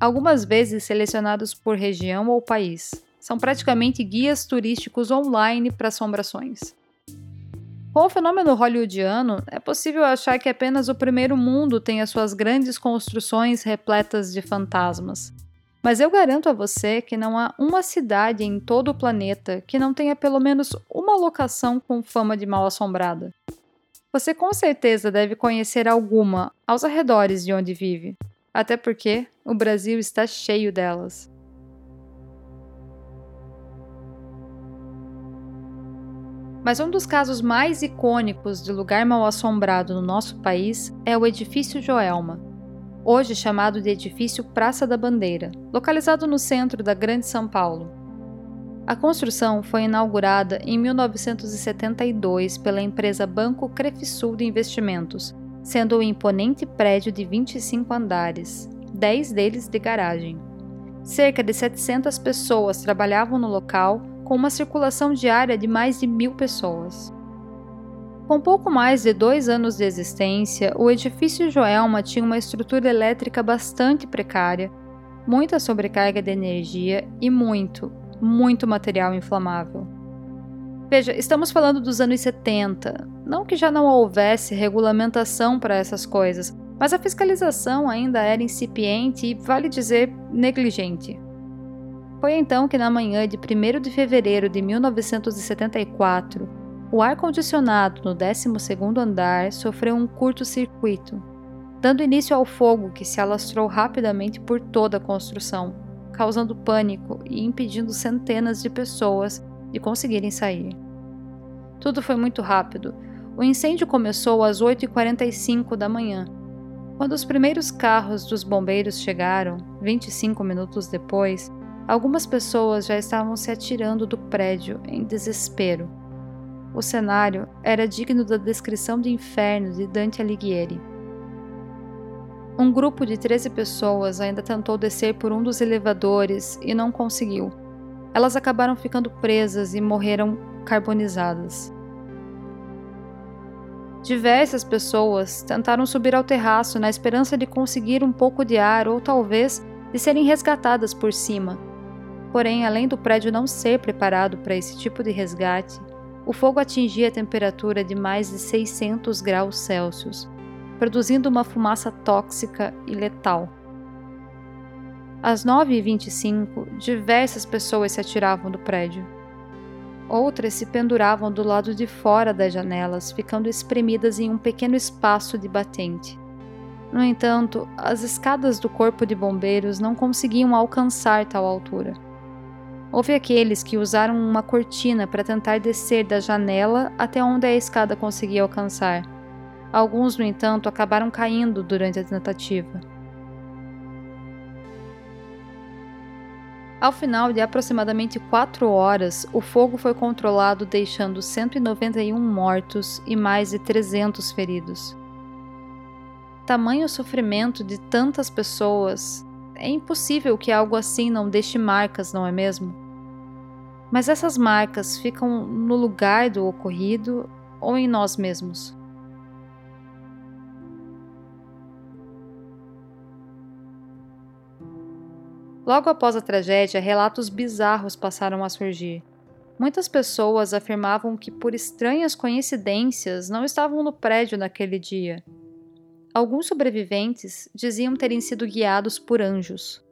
Algumas 0.00 0.42
vezes 0.42 0.84
selecionados 0.84 1.52
por 1.52 1.76
região 1.76 2.30
ou 2.30 2.40
país. 2.40 2.92
São 3.20 3.36
praticamente 3.36 4.02
guias 4.02 4.46
turísticos 4.46 5.10
online 5.10 5.70
para 5.70 5.88
assombrações. 5.88 6.74
Com 7.92 8.06
o 8.06 8.08
fenômeno 8.08 8.54
hollywoodiano, 8.54 9.42
é 9.48 9.60
possível 9.60 10.02
achar 10.02 10.38
que 10.38 10.48
apenas 10.48 10.88
o 10.88 10.94
primeiro 10.94 11.36
mundo 11.36 11.78
tem 11.80 12.00
as 12.00 12.08
suas 12.08 12.32
grandes 12.32 12.78
construções 12.78 13.62
repletas 13.64 14.32
de 14.32 14.40
fantasmas. 14.40 15.30
Mas 15.88 16.00
eu 16.00 16.10
garanto 16.10 16.50
a 16.50 16.52
você 16.52 17.00
que 17.00 17.16
não 17.16 17.38
há 17.38 17.54
uma 17.58 17.82
cidade 17.82 18.44
em 18.44 18.60
todo 18.60 18.88
o 18.88 18.94
planeta 18.94 19.62
que 19.66 19.78
não 19.78 19.94
tenha 19.94 20.14
pelo 20.14 20.38
menos 20.38 20.76
uma 20.90 21.16
locação 21.16 21.80
com 21.80 22.02
fama 22.02 22.36
de 22.36 22.44
mal 22.44 22.66
assombrada. 22.66 23.32
Você 24.12 24.34
com 24.34 24.52
certeza 24.52 25.10
deve 25.10 25.34
conhecer 25.34 25.88
alguma 25.88 26.52
aos 26.66 26.84
arredores 26.84 27.42
de 27.42 27.54
onde 27.54 27.72
vive, 27.72 28.18
até 28.52 28.76
porque 28.76 29.26
o 29.42 29.54
Brasil 29.54 29.98
está 29.98 30.26
cheio 30.26 30.70
delas. 30.70 31.30
Mas 36.62 36.80
um 36.80 36.90
dos 36.90 37.06
casos 37.06 37.40
mais 37.40 37.82
icônicos 37.82 38.62
de 38.62 38.72
lugar 38.72 39.06
mal 39.06 39.24
assombrado 39.24 39.94
no 39.94 40.02
nosso 40.02 40.36
país 40.40 40.92
é 41.06 41.16
o 41.16 41.26
Edifício 41.26 41.80
Joelma, 41.80 42.38
hoje 43.10 43.34
chamado 43.34 43.80
de 43.80 43.88
Edifício 43.88 44.44
Praça 44.44 44.86
da 44.86 44.94
Bandeira, 44.94 45.50
localizado 45.72 46.26
no 46.26 46.38
centro 46.38 46.82
da 46.82 46.92
Grande 46.92 47.24
São 47.24 47.48
Paulo. 47.48 47.90
A 48.86 48.94
construção 48.94 49.62
foi 49.62 49.84
inaugurada 49.84 50.60
em 50.62 50.76
1972 50.76 52.58
pela 52.58 52.82
empresa 52.82 53.26
Banco 53.26 53.66
Crefisul 53.70 54.36
de 54.36 54.44
Investimentos, 54.44 55.34
sendo 55.62 55.96
um 55.96 56.02
imponente 56.02 56.66
prédio 56.66 57.10
de 57.10 57.24
25 57.24 57.94
andares, 57.94 58.68
10 58.92 59.32
deles 59.32 59.68
de 59.68 59.78
garagem. 59.78 60.38
Cerca 61.02 61.42
de 61.42 61.54
700 61.54 62.18
pessoas 62.18 62.82
trabalhavam 62.82 63.38
no 63.38 63.48
local, 63.48 64.02
com 64.22 64.36
uma 64.36 64.50
circulação 64.50 65.14
diária 65.14 65.56
de 65.56 65.66
mais 65.66 65.98
de 65.98 66.06
mil 66.06 66.32
pessoas. 66.32 67.10
Com 68.28 68.42
pouco 68.42 68.70
mais 68.70 69.04
de 69.04 69.14
dois 69.14 69.48
anos 69.48 69.78
de 69.78 69.84
existência, 69.84 70.74
o 70.76 70.90
edifício 70.90 71.50
Joelma 71.50 72.02
tinha 72.02 72.22
uma 72.22 72.36
estrutura 72.36 72.90
elétrica 72.90 73.42
bastante 73.42 74.06
precária, 74.06 74.70
muita 75.26 75.58
sobrecarga 75.58 76.20
de 76.20 76.30
energia 76.30 77.08
e 77.22 77.30
muito, 77.30 77.90
muito 78.20 78.66
material 78.66 79.14
inflamável. 79.14 79.86
Veja, 80.90 81.16
estamos 81.16 81.50
falando 81.50 81.80
dos 81.80 82.02
anos 82.02 82.20
70. 82.20 83.08
Não 83.24 83.46
que 83.46 83.56
já 83.56 83.70
não 83.70 83.86
houvesse 83.86 84.54
regulamentação 84.54 85.58
para 85.58 85.76
essas 85.76 86.04
coisas, 86.04 86.54
mas 86.78 86.92
a 86.92 86.98
fiscalização 86.98 87.88
ainda 87.88 88.20
era 88.20 88.42
incipiente 88.42 89.26
e, 89.26 89.34
vale 89.34 89.70
dizer, 89.70 90.12
negligente. 90.30 91.18
Foi 92.20 92.34
então 92.34 92.68
que, 92.68 92.76
na 92.76 92.90
manhã 92.90 93.26
de 93.26 93.38
1 93.38 93.80
de 93.80 93.90
fevereiro 93.90 94.50
de 94.50 94.60
1974, 94.60 96.67
o 96.90 97.02
ar-condicionado 97.02 98.00
no 98.02 98.16
12º 98.16 98.96
andar 98.96 99.52
sofreu 99.52 99.94
um 99.94 100.06
curto-circuito, 100.06 101.22
dando 101.82 102.02
início 102.02 102.34
ao 102.34 102.46
fogo 102.46 102.90
que 102.90 103.04
se 103.04 103.20
alastrou 103.20 103.66
rapidamente 103.66 104.40
por 104.40 104.58
toda 104.58 104.96
a 104.96 105.00
construção, 105.00 105.74
causando 106.12 106.56
pânico 106.56 107.20
e 107.28 107.44
impedindo 107.44 107.92
centenas 107.92 108.62
de 108.62 108.70
pessoas 108.70 109.44
de 109.70 109.78
conseguirem 109.78 110.30
sair. 110.30 110.74
Tudo 111.78 112.00
foi 112.00 112.16
muito 112.16 112.40
rápido. 112.40 112.94
O 113.36 113.44
incêndio 113.44 113.86
começou 113.86 114.42
às 114.42 114.62
8h45 114.62 115.76
da 115.76 115.90
manhã. 115.90 116.24
Quando 116.96 117.12
os 117.12 117.24
primeiros 117.24 117.70
carros 117.70 118.24
dos 118.24 118.42
bombeiros 118.42 118.98
chegaram, 118.98 119.58
25 119.82 120.42
minutos 120.42 120.88
depois, 120.88 121.52
algumas 121.86 122.24
pessoas 122.24 122.86
já 122.86 122.96
estavam 122.96 123.36
se 123.36 123.50
atirando 123.50 124.06
do 124.06 124.16
prédio 124.16 124.80
em 124.88 125.04
desespero 125.04 126.07
o 126.74 126.82
cenário 126.82 127.48
era 127.62 127.88
digno 127.88 128.24
da 128.24 128.36
descrição 128.36 129.00
de 129.00 129.10
inferno 129.10 129.72
de 129.72 129.86
Dante 129.86 130.20
Alighieri. 130.20 130.80
Um 132.58 132.72
grupo 132.72 133.06
de 133.06 133.16
13 133.16 133.50
pessoas 133.50 134.20
ainda 134.20 134.42
tentou 134.42 134.76
descer 134.76 135.14
por 135.14 135.32
um 135.32 135.42
dos 135.42 135.60
elevadores 135.60 136.58
e 136.60 136.74
não 136.74 136.90
conseguiu. 136.90 137.52
Elas 138.12 138.34
acabaram 138.34 138.74
ficando 138.74 139.10
presas 139.10 139.74
e 139.74 139.80
morreram 139.80 140.36
carbonizadas. 140.64 141.72
Diversas 144.02 144.64
pessoas 144.64 145.42
tentaram 145.42 145.84
subir 145.84 146.14
ao 146.14 146.24
terraço 146.24 146.78
na 146.78 146.88
esperança 146.88 147.36
de 147.36 147.46
conseguir 147.46 148.02
um 148.02 148.12
pouco 148.12 148.44
de 148.44 148.56
ar 148.58 148.88
ou 148.88 149.00
talvez 149.00 149.64
de 149.92 149.98
serem 149.98 150.24
resgatadas 150.24 150.92
por 150.92 151.12
cima. 151.12 151.58
Porém, 152.32 152.66
além 152.66 152.86
do 152.86 152.98
prédio 152.98 153.32
não 153.32 153.46
ser 153.46 153.78
preparado 153.78 154.36
para 154.38 154.54
esse 154.54 154.76
tipo 154.76 155.02
de 155.02 155.10
resgate, 155.10 155.80
o 156.28 156.32
fogo 156.34 156.60
atingia 156.60 157.08
a 157.08 157.10
temperatura 157.10 157.82
de 157.82 157.94
mais 157.94 158.30
de 158.30 158.38
600 158.38 159.22
graus 159.22 159.58
Celsius, 159.58 160.28
produzindo 160.78 161.26
uma 161.26 161.42
fumaça 161.42 161.90
tóxica 161.90 162.74
e 162.86 162.94
letal. 162.94 163.48
Às 165.22 165.42
9h25, 165.42 166.76
diversas 166.76 167.46
pessoas 167.46 167.92
se 167.92 168.02
atiravam 168.02 168.50
do 168.50 168.58
prédio. 168.58 169.06
Outras 170.06 170.52
se 170.52 170.66
penduravam 170.66 171.32
do 171.32 171.42
lado 171.42 171.74
de 171.74 171.86
fora 171.86 172.34
das 172.34 172.52
janelas, 172.52 173.10
ficando 173.10 173.48
espremidas 173.48 174.20
em 174.20 174.30
um 174.30 174.36
pequeno 174.36 174.76
espaço 174.76 175.38
de 175.38 175.48
batente. 175.48 176.18
No 176.92 177.02
entanto, 177.02 177.66
as 177.74 178.02
escadas 178.02 178.58
do 178.58 178.68
corpo 178.68 179.06
de 179.06 179.14
bombeiros 179.14 179.80
não 179.80 179.94
conseguiam 179.94 180.54
alcançar 180.54 181.24
tal 181.24 181.46
altura. 181.46 181.94
Houve 182.90 183.14
aqueles 183.14 183.62
que 183.62 183.76
usaram 183.76 184.16
uma 184.16 184.42
cortina 184.42 185.06
para 185.06 185.22
tentar 185.22 185.60
descer 185.60 186.04
da 186.04 186.20
janela 186.20 186.92
até 186.96 187.22
onde 187.22 187.46
a 187.46 187.54
escada 187.54 187.94
conseguia 187.94 188.42
alcançar. 188.42 189.02
Alguns, 189.70 190.16
no 190.16 190.24
entanto, 190.24 190.68
acabaram 190.68 191.10
caindo 191.10 191.62
durante 191.62 191.98
a 191.98 192.04
tentativa. 192.04 192.80
Ao 196.80 196.92
final 196.92 197.32
de 197.32 197.40
aproximadamente 197.40 198.20
quatro 198.20 198.70
horas, 198.70 199.26
o 199.32 199.40
fogo 199.40 199.76
foi 199.76 199.92
controlado, 199.92 200.64
deixando 200.64 201.20
191 201.20 202.18
mortos 202.18 203.02
e 203.04 203.16
mais 203.16 203.50
de 203.50 203.58
300 203.58 204.30
feridos. 204.30 204.96
Tamanho 206.46 206.88
sofrimento 206.88 207.62
de 207.64 207.78
tantas 207.78 208.30
pessoas, 208.30 209.26
é 209.58 209.68
impossível 209.68 210.38
que 210.38 210.52
algo 210.52 210.76
assim 210.76 211.10
não 211.10 211.28
deixe 211.28 211.58
marcas, 211.58 212.12
não 212.12 212.26
é 212.26 212.32
mesmo? 212.32 212.74
Mas 213.90 214.08
essas 214.08 214.38
marcas 214.38 214.98
ficam 214.98 215.46
no 215.46 215.74
lugar 215.74 216.30
do 216.30 216.46
ocorrido 216.46 217.28
ou 217.60 217.76
em 217.76 217.88
nós 217.88 218.16
mesmos? 218.16 218.76
Logo 225.66 225.90
após 225.90 226.16
a 226.16 226.20
tragédia, 226.22 226.80
relatos 226.80 227.28
bizarros 227.28 227.94
passaram 227.94 228.42
a 228.42 228.48
surgir. 228.48 229.02
Muitas 229.58 229.88
pessoas 229.88 230.54
afirmavam 230.54 231.16
que, 231.16 231.30
por 231.30 231.54
estranhas 231.54 232.14
coincidências, 232.14 233.28
não 233.28 233.44
estavam 233.44 233.82
no 233.82 233.92
prédio 233.92 234.38
naquele 234.38 234.78
dia. 234.78 235.22
Alguns 236.14 236.46
sobreviventes 236.46 237.48
diziam 237.54 237.94
terem 237.94 238.20
sido 238.20 238.46
guiados 238.46 238.98
por 238.98 239.20
anjos. 239.20 239.84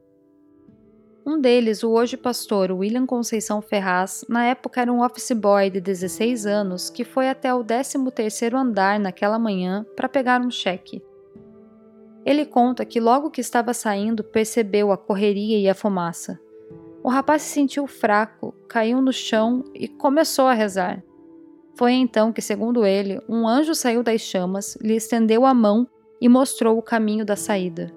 Um 1.26 1.40
deles, 1.40 1.82
o 1.82 1.90
hoje 1.90 2.16
pastor 2.16 2.70
William 2.70 3.04
Conceição 3.04 3.60
Ferraz, 3.60 4.24
na 4.28 4.44
época 4.44 4.80
era 4.80 4.92
um 4.92 5.04
office 5.04 5.32
boy 5.32 5.68
de 5.68 5.80
16 5.80 6.46
anos 6.46 6.88
que 6.88 7.04
foi 7.04 7.28
até 7.28 7.52
o 7.52 7.64
13º 7.64 8.54
andar 8.54 8.98
naquela 9.00 9.38
manhã 9.38 9.84
para 9.96 10.08
pegar 10.08 10.40
um 10.40 10.50
cheque. 10.50 11.02
Ele 12.24 12.46
conta 12.46 12.84
que 12.84 13.00
logo 13.00 13.30
que 13.30 13.40
estava 13.40 13.74
saindo 13.74 14.24
percebeu 14.24 14.92
a 14.92 14.96
correria 14.96 15.58
e 15.58 15.68
a 15.68 15.74
fumaça. 15.74 16.40
O 17.02 17.08
rapaz 17.08 17.42
se 17.42 17.52
sentiu 17.52 17.86
fraco, 17.86 18.52
caiu 18.68 19.00
no 19.00 19.12
chão 19.12 19.64
e 19.74 19.86
começou 19.86 20.46
a 20.46 20.54
rezar. 20.54 21.02
Foi 21.76 21.92
então 21.92 22.32
que, 22.32 22.40
segundo 22.40 22.86
ele, 22.86 23.20
um 23.28 23.46
anjo 23.46 23.74
saiu 23.74 24.02
das 24.02 24.22
chamas, 24.22 24.76
lhe 24.80 24.94
estendeu 24.94 25.44
a 25.44 25.52
mão 25.52 25.86
e 26.20 26.28
mostrou 26.28 26.78
o 26.78 26.82
caminho 26.82 27.24
da 27.24 27.36
saída. 27.36 27.92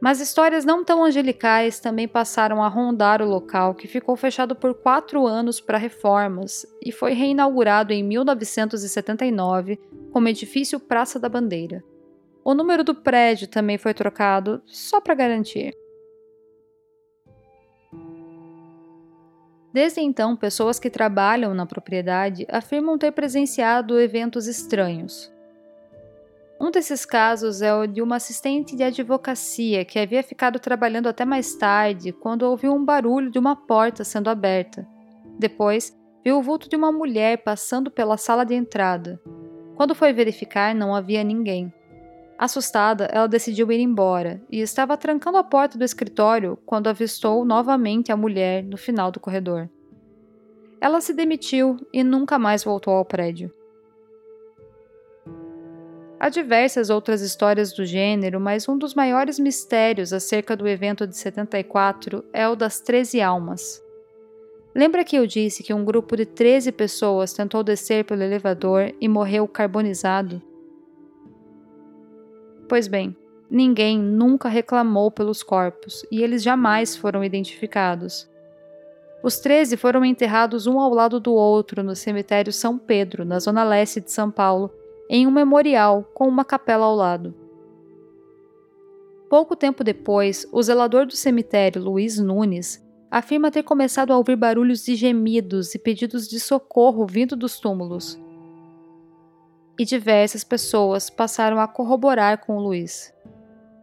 Mas 0.00 0.18
histórias 0.18 0.64
não 0.64 0.82
tão 0.82 1.04
angelicais 1.04 1.78
também 1.78 2.08
passaram 2.08 2.62
a 2.62 2.68
rondar 2.68 3.20
o 3.20 3.28
local, 3.28 3.74
que 3.74 3.86
ficou 3.86 4.16
fechado 4.16 4.56
por 4.56 4.72
quatro 4.72 5.26
anos 5.26 5.60
para 5.60 5.76
reformas 5.76 6.66
e 6.82 6.90
foi 6.90 7.12
reinaugurado 7.12 7.92
em 7.92 8.02
1979 8.02 9.78
como 10.10 10.28
edifício 10.28 10.80
Praça 10.80 11.18
da 11.18 11.28
Bandeira. 11.28 11.84
O 12.42 12.54
número 12.54 12.82
do 12.82 12.94
prédio 12.94 13.46
também 13.46 13.76
foi 13.76 13.92
trocado, 13.92 14.62
só 14.64 15.02
para 15.02 15.14
garantir. 15.14 15.74
Desde 19.72 20.00
então, 20.00 20.36
pessoas 20.36 20.78
que 20.78 20.90
trabalham 20.90 21.54
na 21.54 21.64
propriedade 21.64 22.46
afirmam 22.48 22.98
ter 22.98 23.12
presenciado 23.12 24.00
eventos 24.00 24.46
estranhos. 24.46 25.32
Um 26.60 26.70
desses 26.70 27.06
casos 27.06 27.62
é 27.62 27.74
o 27.74 27.86
de 27.86 28.02
uma 28.02 28.16
assistente 28.16 28.76
de 28.76 28.82
advocacia 28.82 29.84
que 29.84 29.98
havia 29.98 30.22
ficado 30.22 30.58
trabalhando 30.58 31.08
até 31.08 31.24
mais 31.24 31.54
tarde 31.54 32.12
quando 32.12 32.42
ouviu 32.42 32.74
um 32.74 32.84
barulho 32.84 33.30
de 33.30 33.38
uma 33.38 33.56
porta 33.56 34.04
sendo 34.04 34.28
aberta. 34.28 34.86
Depois, 35.38 35.96
viu 36.22 36.38
o 36.38 36.42
vulto 36.42 36.68
de 36.68 36.76
uma 36.76 36.92
mulher 36.92 37.38
passando 37.38 37.90
pela 37.90 38.18
sala 38.18 38.44
de 38.44 38.54
entrada. 38.54 39.18
Quando 39.74 39.94
foi 39.94 40.12
verificar, 40.12 40.74
não 40.74 40.94
havia 40.94 41.24
ninguém. 41.24 41.72
Assustada, 42.40 43.04
ela 43.12 43.28
decidiu 43.28 43.70
ir 43.70 43.80
embora 43.80 44.40
e 44.50 44.62
estava 44.62 44.96
trancando 44.96 45.36
a 45.36 45.44
porta 45.44 45.76
do 45.76 45.84
escritório 45.84 46.58
quando 46.64 46.86
avistou 46.86 47.44
novamente 47.44 48.10
a 48.10 48.16
mulher 48.16 48.64
no 48.64 48.78
final 48.78 49.12
do 49.12 49.20
corredor. 49.20 49.68
Ela 50.80 51.02
se 51.02 51.12
demitiu 51.12 51.76
e 51.92 52.02
nunca 52.02 52.38
mais 52.38 52.64
voltou 52.64 52.94
ao 52.94 53.04
prédio. 53.04 53.52
Há 56.18 56.30
diversas 56.30 56.88
outras 56.88 57.20
histórias 57.20 57.74
do 57.74 57.84
gênero, 57.84 58.40
mas 58.40 58.66
um 58.66 58.78
dos 58.78 58.94
maiores 58.94 59.38
mistérios 59.38 60.10
acerca 60.10 60.56
do 60.56 60.66
evento 60.66 61.06
de 61.06 61.18
74 61.18 62.24
é 62.32 62.48
o 62.48 62.56
das 62.56 62.80
13 62.80 63.20
almas. 63.20 63.82
Lembra 64.74 65.04
que 65.04 65.16
eu 65.16 65.26
disse 65.26 65.62
que 65.62 65.74
um 65.74 65.84
grupo 65.84 66.16
de 66.16 66.24
13 66.24 66.72
pessoas 66.72 67.34
tentou 67.34 67.62
descer 67.62 68.06
pelo 68.06 68.22
elevador 68.22 68.94
e 68.98 69.06
morreu 69.08 69.46
carbonizado? 69.46 70.40
Pois 72.70 72.86
bem, 72.86 73.16
ninguém 73.50 73.98
nunca 73.98 74.48
reclamou 74.48 75.10
pelos 75.10 75.42
corpos 75.42 76.06
e 76.08 76.22
eles 76.22 76.40
jamais 76.40 76.96
foram 76.96 77.24
identificados. 77.24 78.30
Os 79.24 79.40
13 79.40 79.76
foram 79.76 80.04
enterrados 80.04 80.68
um 80.68 80.78
ao 80.78 80.94
lado 80.94 81.18
do 81.18 81.34
outro 81.34 81.82
no 81.82 81.96
cemitério 81.96 82.52
São 82.52 82.78
Pedro, 82.78 83.24
na 83.24 83.40
zona 83.40 83.64
leste 83.64 84.00
de 84.00 84.12
São 84.12 84.30
Paulo, 84.30 84.70
em 85.08 85.26
um 85.26 85.32
memorial 85.32 86.04
com 86.14 86.28
uma 86.28 86.44
capela 86.44 86.86
ao 86.86 86.94
lado. 86.94 87.34
Pouco 89.28 89.56
tempo 89.56 89.82
depois, 89.82 90.46
o 90.52 90.62
zelador 90.62 91.06
do 91.06 91.16
cemitério, 91.16 91.82
Luiz 91.82 92.20
Nunes, 92.20 92.80
afirma 93.10 93.50
ter 93.50 93.64
começado 93.64 94.12
a 94.12 94.16
ouvir 94.16 94.36
barulhos 94.36 94.84
de 94.84 94.94
gemidos 94.94 95.74
e 95.74 95.78
pedidos 95.80 96.28
de 96.28 96.38
socorro 96.38 97.04
vindo 97.04 97.34
dos 97.34 97.58
túmulos. 97.58 98.16
E 99.78 99.84
diversas 99.84 100.44
pessoas 100.44 101.08
passaram 101.08 101.58
a 101.58 101.66
corroborar 101.66 102.44
com 102.44 102.58
Luiz. 102.58 103.12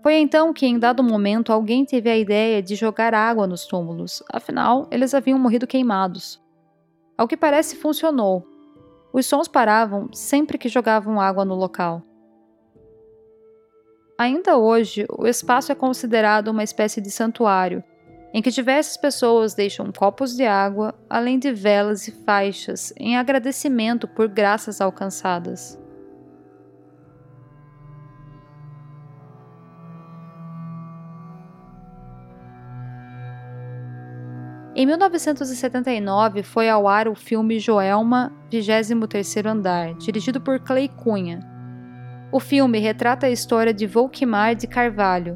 Foi 0.04 0.15
então 0.15 0.54
que, 0.54 0.65
em 0.65 0.78
dado 0.78 1.04
momento, 1.04 1.52
alguém 1.52 1.84
teve 1.84 2.10
a 2.10 2.17
ideia 2.17 2.62
de 2.62 2.76
jogar 2.76 3.13
água 3.13 3.47
nos 3.47 3.65
túmulos, 3.65 4.23
afinal, 4.32 4.88
eles 4.91 5.13
haviam 5.13 5.39
morrido 5.39 5.67
queimados. 5.67 6.41
Ao 7.17 7.28
que 7.28 7.36
parece, 7.36 7.76
funcionou. 7.76 8.47
Os 9.12 9.26
sons 9.26 9.47
paravam 9.47 10.08
sempre 10.13 10.58
que 10.58 10.69
jogavam 10.69 11.19
água 11.19 11.43
no 11.43 11.56
local. 11.56 12.04
Ainda 14.17 14.58
hoje, 14.58 15.06
o 15.10 15.28
espaço 15.28 15.71
é 15.71 15.76
considerado 15.76 16.50
uma 16.50 16.63
espécie 16.63 17.02
de 17.02 17.12
santuário 17.12 17.84
em 18.34 18.42
que 18.42 18.52
diversas 18.52 18.98
pessoas 18.98 19.54
deixam 19.54 19.92
copos 19.92 20.36
de 20.36 20.46
água, 20.46 20.94
além 21.10 21.40
de 21.40 21.52
velas 21.52 22.08
e 22.08 22.12
faixas, 22.12 22.94
em 22.98 23.18
agradecimento 23.18 24.08
por 24.08 24.28
graças 24.28 24.82
alcançadas. 24.82 25.80
Em 34.76 34.86
1979 34.86 36.44
foi 36.44 36.70
ao 36.70 36.88
ar 36.88 37.08
o 37.08 37.16
filme 37.16 37.58
Joelma, 37.58 38.32
23º 38.52 39.48
Andar, 39.48 39.96
dirigido 39.96 40.40
por 40.40 40.60
Clay 40.60 40.88
Cunha. 40.88 41.40
O 42.32 42.40
filme 42.40 42.78
retrata 42.78 43.26
a 43.26 43.32
história 43.32 43.74
de 43.74 43.88
Volkmar 43.88 44.54
de 44.56 44.68
Carvalho, 44.68 45.36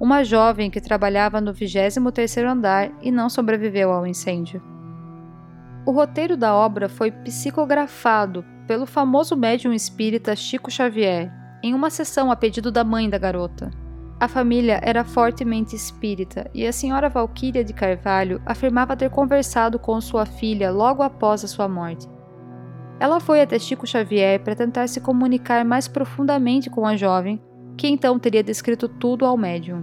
uma 0.00 0.24
jovem 0.24 0.70
que 0.70 0.80
trabalhava 0.80 1.42
no 1.42 1.52
23º 1.52 2.46
andar 2.46 2.90
e 3.02 3.10
não 3.10 3.28
sobreviveu 3.28 3.92
ao 3.92 4.06
incêndio. 4.06 4.62
O 5.84 5.92
roteiro 5.92 6.38
da 6.38 6.54
obra 6.54 6.88
foi 6.88 7.10
psicografado 7.10 8.42
pelo 8.66 8.86
famoso 8.86 9.36
médium 9.36 9.74
espírita 9.74 10.34
Chico 10.34 10.70
Xavier, 10.70 11.30
em 11.62 11.74
uma 11.74 11.90
sessão 11.90 12.30
a 12.30 12.36
pedido 12.36 12.72
da 12.72 12.82
mãe 12.82 13.10
da 13.10 13.18
garota. 13.18 13.70
A 14.18 14.26
família 14.26 14.80
era 14.82 15.04
fortemente 15.04 15.76
espírita 15.76 16.50
e 16.54 16.66
a 16.66 16.72
senhora 16.72 17.10
Valquíria 17.10 17.62
de 17.62 17.74
Carvalho 17.74 18.40
afirmava 18.46 18.96
ter 18.96 19.10
conversado 19.10 19.78
com 19.78 20.00
sua 20.00 20.24
filha 20.24 20.70
logo 20.70 21.02
após 21.02 21.44
a 21.44 21.48
sua 21.48 21.68
morte. 21.68 22.08
Ela 22.98 23.20
foi 23.20 23.42
até 23.42 23.58
Chico 23.58 23.86
Xavier 23.86 24.40
para 24.40 24.54
tentar 24.54 24.86
se 24.88 25.00
comunicar 25.00 25.64
mais 25.64 25.88
profundamente 25.88 26.70
com 26.70 26.86
a 26.86 26.96
jovem, 26.96 27.40
que 27.80 27.88
então 27.88 28.18
teria 28.18 28.42
descrito 28.42 28.86
tudo 28.86 29.24
ao 29.24 29.38
médium. 29.38 29.82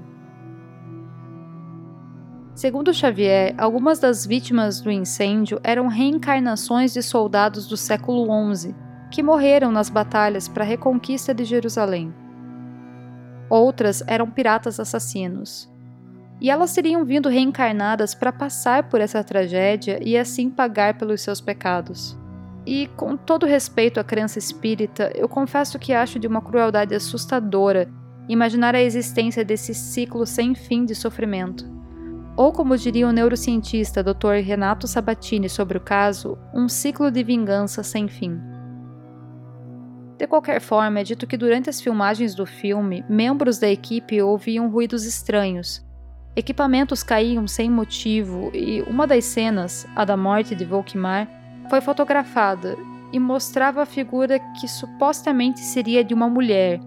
Segundo 2.53 2.93
Xavier, 2.93 3.55
algumas 3.57 3.97
das 3.97 4.23
vítimas 4.23 4.79
do 4.79 4.91
incêndio 4.91 5.59
eram 5.63 5.87
reencarnações 5.87 6.93
de 6.93 7.01
soldados 7.01 7.65
do 7.65 7.75
século 7.75 8.27
XI, 8.55 8.75
que 9.09 9.23
morreram 9.23 9.71
nas 9.71 9.89
batalhas 9.89 10.47
para 10.47 10.63
a 10.63 10.67
reconquista 10.67 11.33
de 11.33 11.43
Jerusalém. 11.43 12.13
Outras 13.49 14.03
eram 14.05 14.29
piratas 14.29 14.79
assassinos. 14.79 15.67
E 16.39 16.51
elas 16.51 16.75
teriam 16.75 17.03
vindo 17.03 17.29
reencarnadas 17.29 18.13
para 18.13 18.31
passar 18.31 18.89
por 18.89 19.01
essa 19.01 19.23
tragédia 19.23 19.99
e 20.03 20.15
assim 20.15 20.51
pagar 20.51 20.99
pelos 20.99 21.21
seus 21.21 21.41
pecados. 21.41 22.15
E, 22.67 22.87
com 22.97 23.15
todo 23.15 23.45
respeito 23.45 23.97
à 23.97 24.03
crença 24.03 24.37
espírita, 24.37 25.09
eu 25.15 25.29
confesso 25.29 25.79
que 25.79 25.93
acho 25.93 26.19
de 26.19 26.27
uma 26.27 26.41
crueldade 26.41 26.93
assustadora 26.93 27.89
imaginar 28.27 28.75
a 28.75 28.81
existência 28.81 29.45
desse 29.45 29.73
ciclo 29.73 30.25
sem 30.25 30.53
fim 30.53 30.83
de 30.83 30.93
sofrimento. 30.93 31.65
Ou, 32.35 32.51
como 32.51 32.77
diria 32.77 33.07
o 33.07 33.13
neurocientista 33.13 34.03
Dr. 34.03 34.43
Renato 34.43 34.85
Sabatini 34.85 35.47
sobre 35.47 35.77
o 35.77 35.81
caso, 35.81 36.37
um 36.53 36.67
ciclo 36.67 37.09
de 37.09 37.23
vingança 37.23 37.83
sem 37.83 38.09
fim. 38.09 38.37
De 40.17 40.27
qualquer 40.27 40.59
forma, 40.59 40.99
é 40.99 41.03
dito 41.05 41.25
que 41.25 41.37
durante 41.37 41.69
as 41.69 41.79
filmagens 41.79 42.35
do 42.35 42.45
filme, 42.45 43.01
membros 43.07 43.59
da 43.59 43.69
equipe 43.69 44.21
ouviam 44.21 44.69
ruídos 44.69 45.05
estranhos. 45.05 45.81
Equipamentos 46.35 47.01
caíam 47.01 47.47
sem 47.47 47.71
motivo 47.71 48.51
e 48.53 48.81
uma 48.81 49.07
das 49.07 49.23
cenas, 49.23 49.87
a 49.95 50.03
da 50.03 50.17
morte 50.17 50.53
de 50.53 50.65
Volkmar, 50.65 51.36
foi 51.69 51.81
fotografada 51.81 52.77
e 53.11 53.19
mostrava 53.19 53.81
a 53.81 53.85
figura 53.85 54.39
que 54.59 54.67
supostamente 54.67 55.59
seria 55.59 56.03
de 56.03 56.13
uma 56.13 56.29
mulher. 56.29 56.79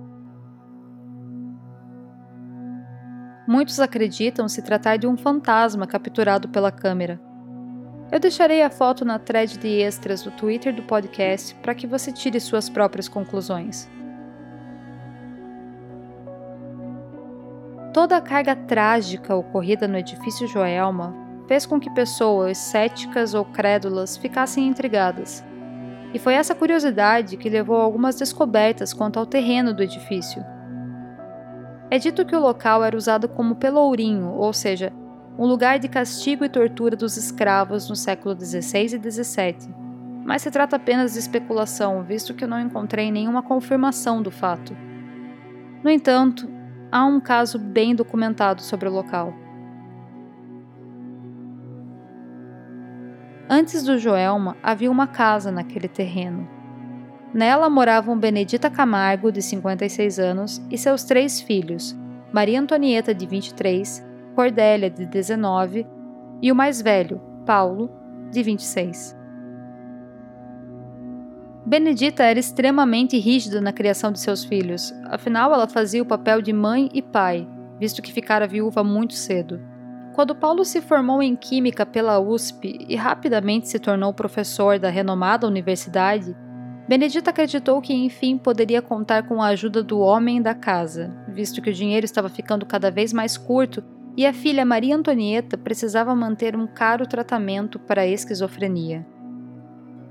Muitos 3.47 3.81
acreditam 3.81 4.49
se 4.49 4.63
tratar 4.63 4.97
de 4.97 5.07
um 5.07 5.17
fantasma 5.17 5.87
capturado 5.87 6.49
pela 6.49 6.71
câmera. 6.71 7.21
Eu 8.13 8.21
deixarei 8.21 8.63
a 8.63 8.71
foto 8.71 9.05
na 9.05 9.19
thread 9.19 9.59
de 9.59 9.69
extras 9.69 10.23
do 10.23 10.31
Twitter 10.31 10.75
do 10.75 10.83
podcast 10.83 11.55
para 11.57 11.75
que 11.75 11.87
você 11.87 12.13
tire 12.13 12.41
suas 12.41 12.69
próprias 12.69 13.09
conclusões. 13.09 13.89
Toda 17.93 18.17
a 18.17 18.21
carga 18.21 18.55
trágica 18.55 19.35
ocorrida 19.35 19.89
no 19.89 19.99
edifício 19.99 20.47
Joelma 20.47 21.30
fez 21.51 21.67
com 21.67 21.81
que 21.81 21.91
pessoas 21.91 22.59
céticas 22.59 23.35
ou 23.35 23.45
crédulas 23.45 24.17
ficassem 24.17 24.69
intrigadas. 24.69 25.45
E 26.15 26.19
foi 26.21 26.35
essa 26.35 26.55
curiosidade 26.55 27.37
que 27.37 27.51
levou 27.51 27.77
a 27.77 27.83
algumas 27.83 28.15
descobertas 28.15 28.93
quanto 28.95 29.19
ao 29.19 29.27
terreno 29.27 29.75
do 29.75 29.83
edifício. 29.83 30.45
É 31.91 31.99
dito 31.99 32.25
que 32.25 32.37
o 32.37 32.41
local 32.41 32.85
era 32.85 32.97
usado 32.97 33.29
como 33.29 33.57
pelourinho, 33.57 34.31
ou 34.31 34.53
seja, 34.53 34.93
um 35.37 35.45
lugar 35.45 35.81
de 35.81 35.89
castigo 35.89 36.45
e 36.45 36.49
tortura 36.49 36.95
dos 36.95 37.17
escravos 37.17 37.91
no 37.91 37.97
século 37.97 38.39
XVI 38.39 38.85
e 38.85 39.11
XVII. 39.11 39.75
Mas 40.25 40.43
se 40.43 40.53
trata 40.53 40.77
apenas 40.77 41.15
de 41.15 41.19
especulação, 41.19 42.05
visto 42.05 42.33
que 42.33 42.45
eu 42.45 42.49
não 42.49 42.61
encontrei 42.61 43.11
nenhuma 43.11 43.43
confirmação 43.43 44.23
do 44.23 44.31
fato. 44.31 44.77
No 45.83 45.91
entanto, 45.91 46.49
há 46.93 47.05
um 47.05 47.19
caso 47.19 47.59
bem 47.59 47.93
documentado 47.93 48.63
sobre 48.63 48.89
o 48.89 48.93
local. 48.93 49.50
Antes 53.53 53.83
do 53.83 53.99
Joelma, 53.99 54.57
havia 54.63 54.89
uma 54.89 55.09
casa 55.09 55.51
naquele 55.51 55.89
terreno. 55.89 56.49
Nela 57.35 57.69
moravam 57.69 58.17
Benedita 58.17 58.71
Camargo, 58.71 59.33
de 59.33 59.43
56 59.43 60.21
anos, 60.21 60.63
e 60.71 60.79
seus 60.79 61.03
três 61.03 61.41
filhos, 61.41 61.99
Maria 62.33 62.61
Antonieta, 62.61 63.13
de 63.13 63.27
23, 63.27 64.07
Cordélia, 64.37 64.89
de 64.89 65.05
19, 65.05 65.85
e 66.41 66.53
o 66.53 66.55
mais 66.55 66.81
velho, 66.81 67.21
Paulo, 67.45 67.91
de 68.31 68.41
26. 68.41 69.17
Benedita 71.67 72.23
era 72.23 72.39
extremamente 72.39 73.19
rígida 73.19 73.61
na 73.61 73.73
criação 73.73 74.13
de 74.13 74.21
seus 74.21 74.45
filhos, 74.45 74.95
afinal, 75.07 75.53
ela 75.53 75.67
fazia 75.67 76.01
o 76.01 76.07
papel 76.07 76.41
de 76.41 76.53
mãe 76.53 76.89
e 76.95 77.03
pai, 77.03 77.49
visto 77.81 78.01
que 78.01 78.13
ficara 78.13 78.47
viúva 78.47 78.85
muito 78.85 79.15
cedo. 79.15 79.70
Quando 80.21 80.35
Paulo 80.35 80.67
se 80.67 80.83
formou 80.83 81.23
em 81.23 81.35
Química 81.35 81.87
pela 81.87 82.21
USP 82.21 82.85
e 82.87 82.95
rapidamente 82.95 83.71
se 83.71 83.79
tornou 83.79 84.13
professor 84.13 84.79
da 84.79 84.91
renomada 84.91 85.47
universidade, 85.47 86.37
Benedita 86.87 87.31
acreditou 87.31 87.81
que 87.81 87.95
enfim 87.95 88.37
poderia 88.37 88.83
contar 88.83 89.27
com 89.27 89.41
a 89.41 89.47
ajuda 89.47 89.83
do 89.83 89.99
homem 89.99 90.43
da 90.43 90.55
casa, 90.55 91.11
visto 91.27 91.63
que 91.63 91.71
o 91.71 91.73
dinheiro 91.73 92.05
estava 92.05 92.29
ficando 92.29 92.67
cada 92.67 92.91
vez 92.91 93.15
mais 93.15 93.39
curto 93.39 93.83
e 94.15 94.27
a 94.27 94.33
filha 94.35 94.63
Maria 94.63 94.95
Antonieta 94.95 95.57
precisava 95.57 96.15
manter 96.15 96.55
um 96.55 96.67
caro 96.67 97.07
tratamento 97.07 97.79
para 97.79 98.03
a 98.03 98.07
esquizofrenia. 98.07 99.07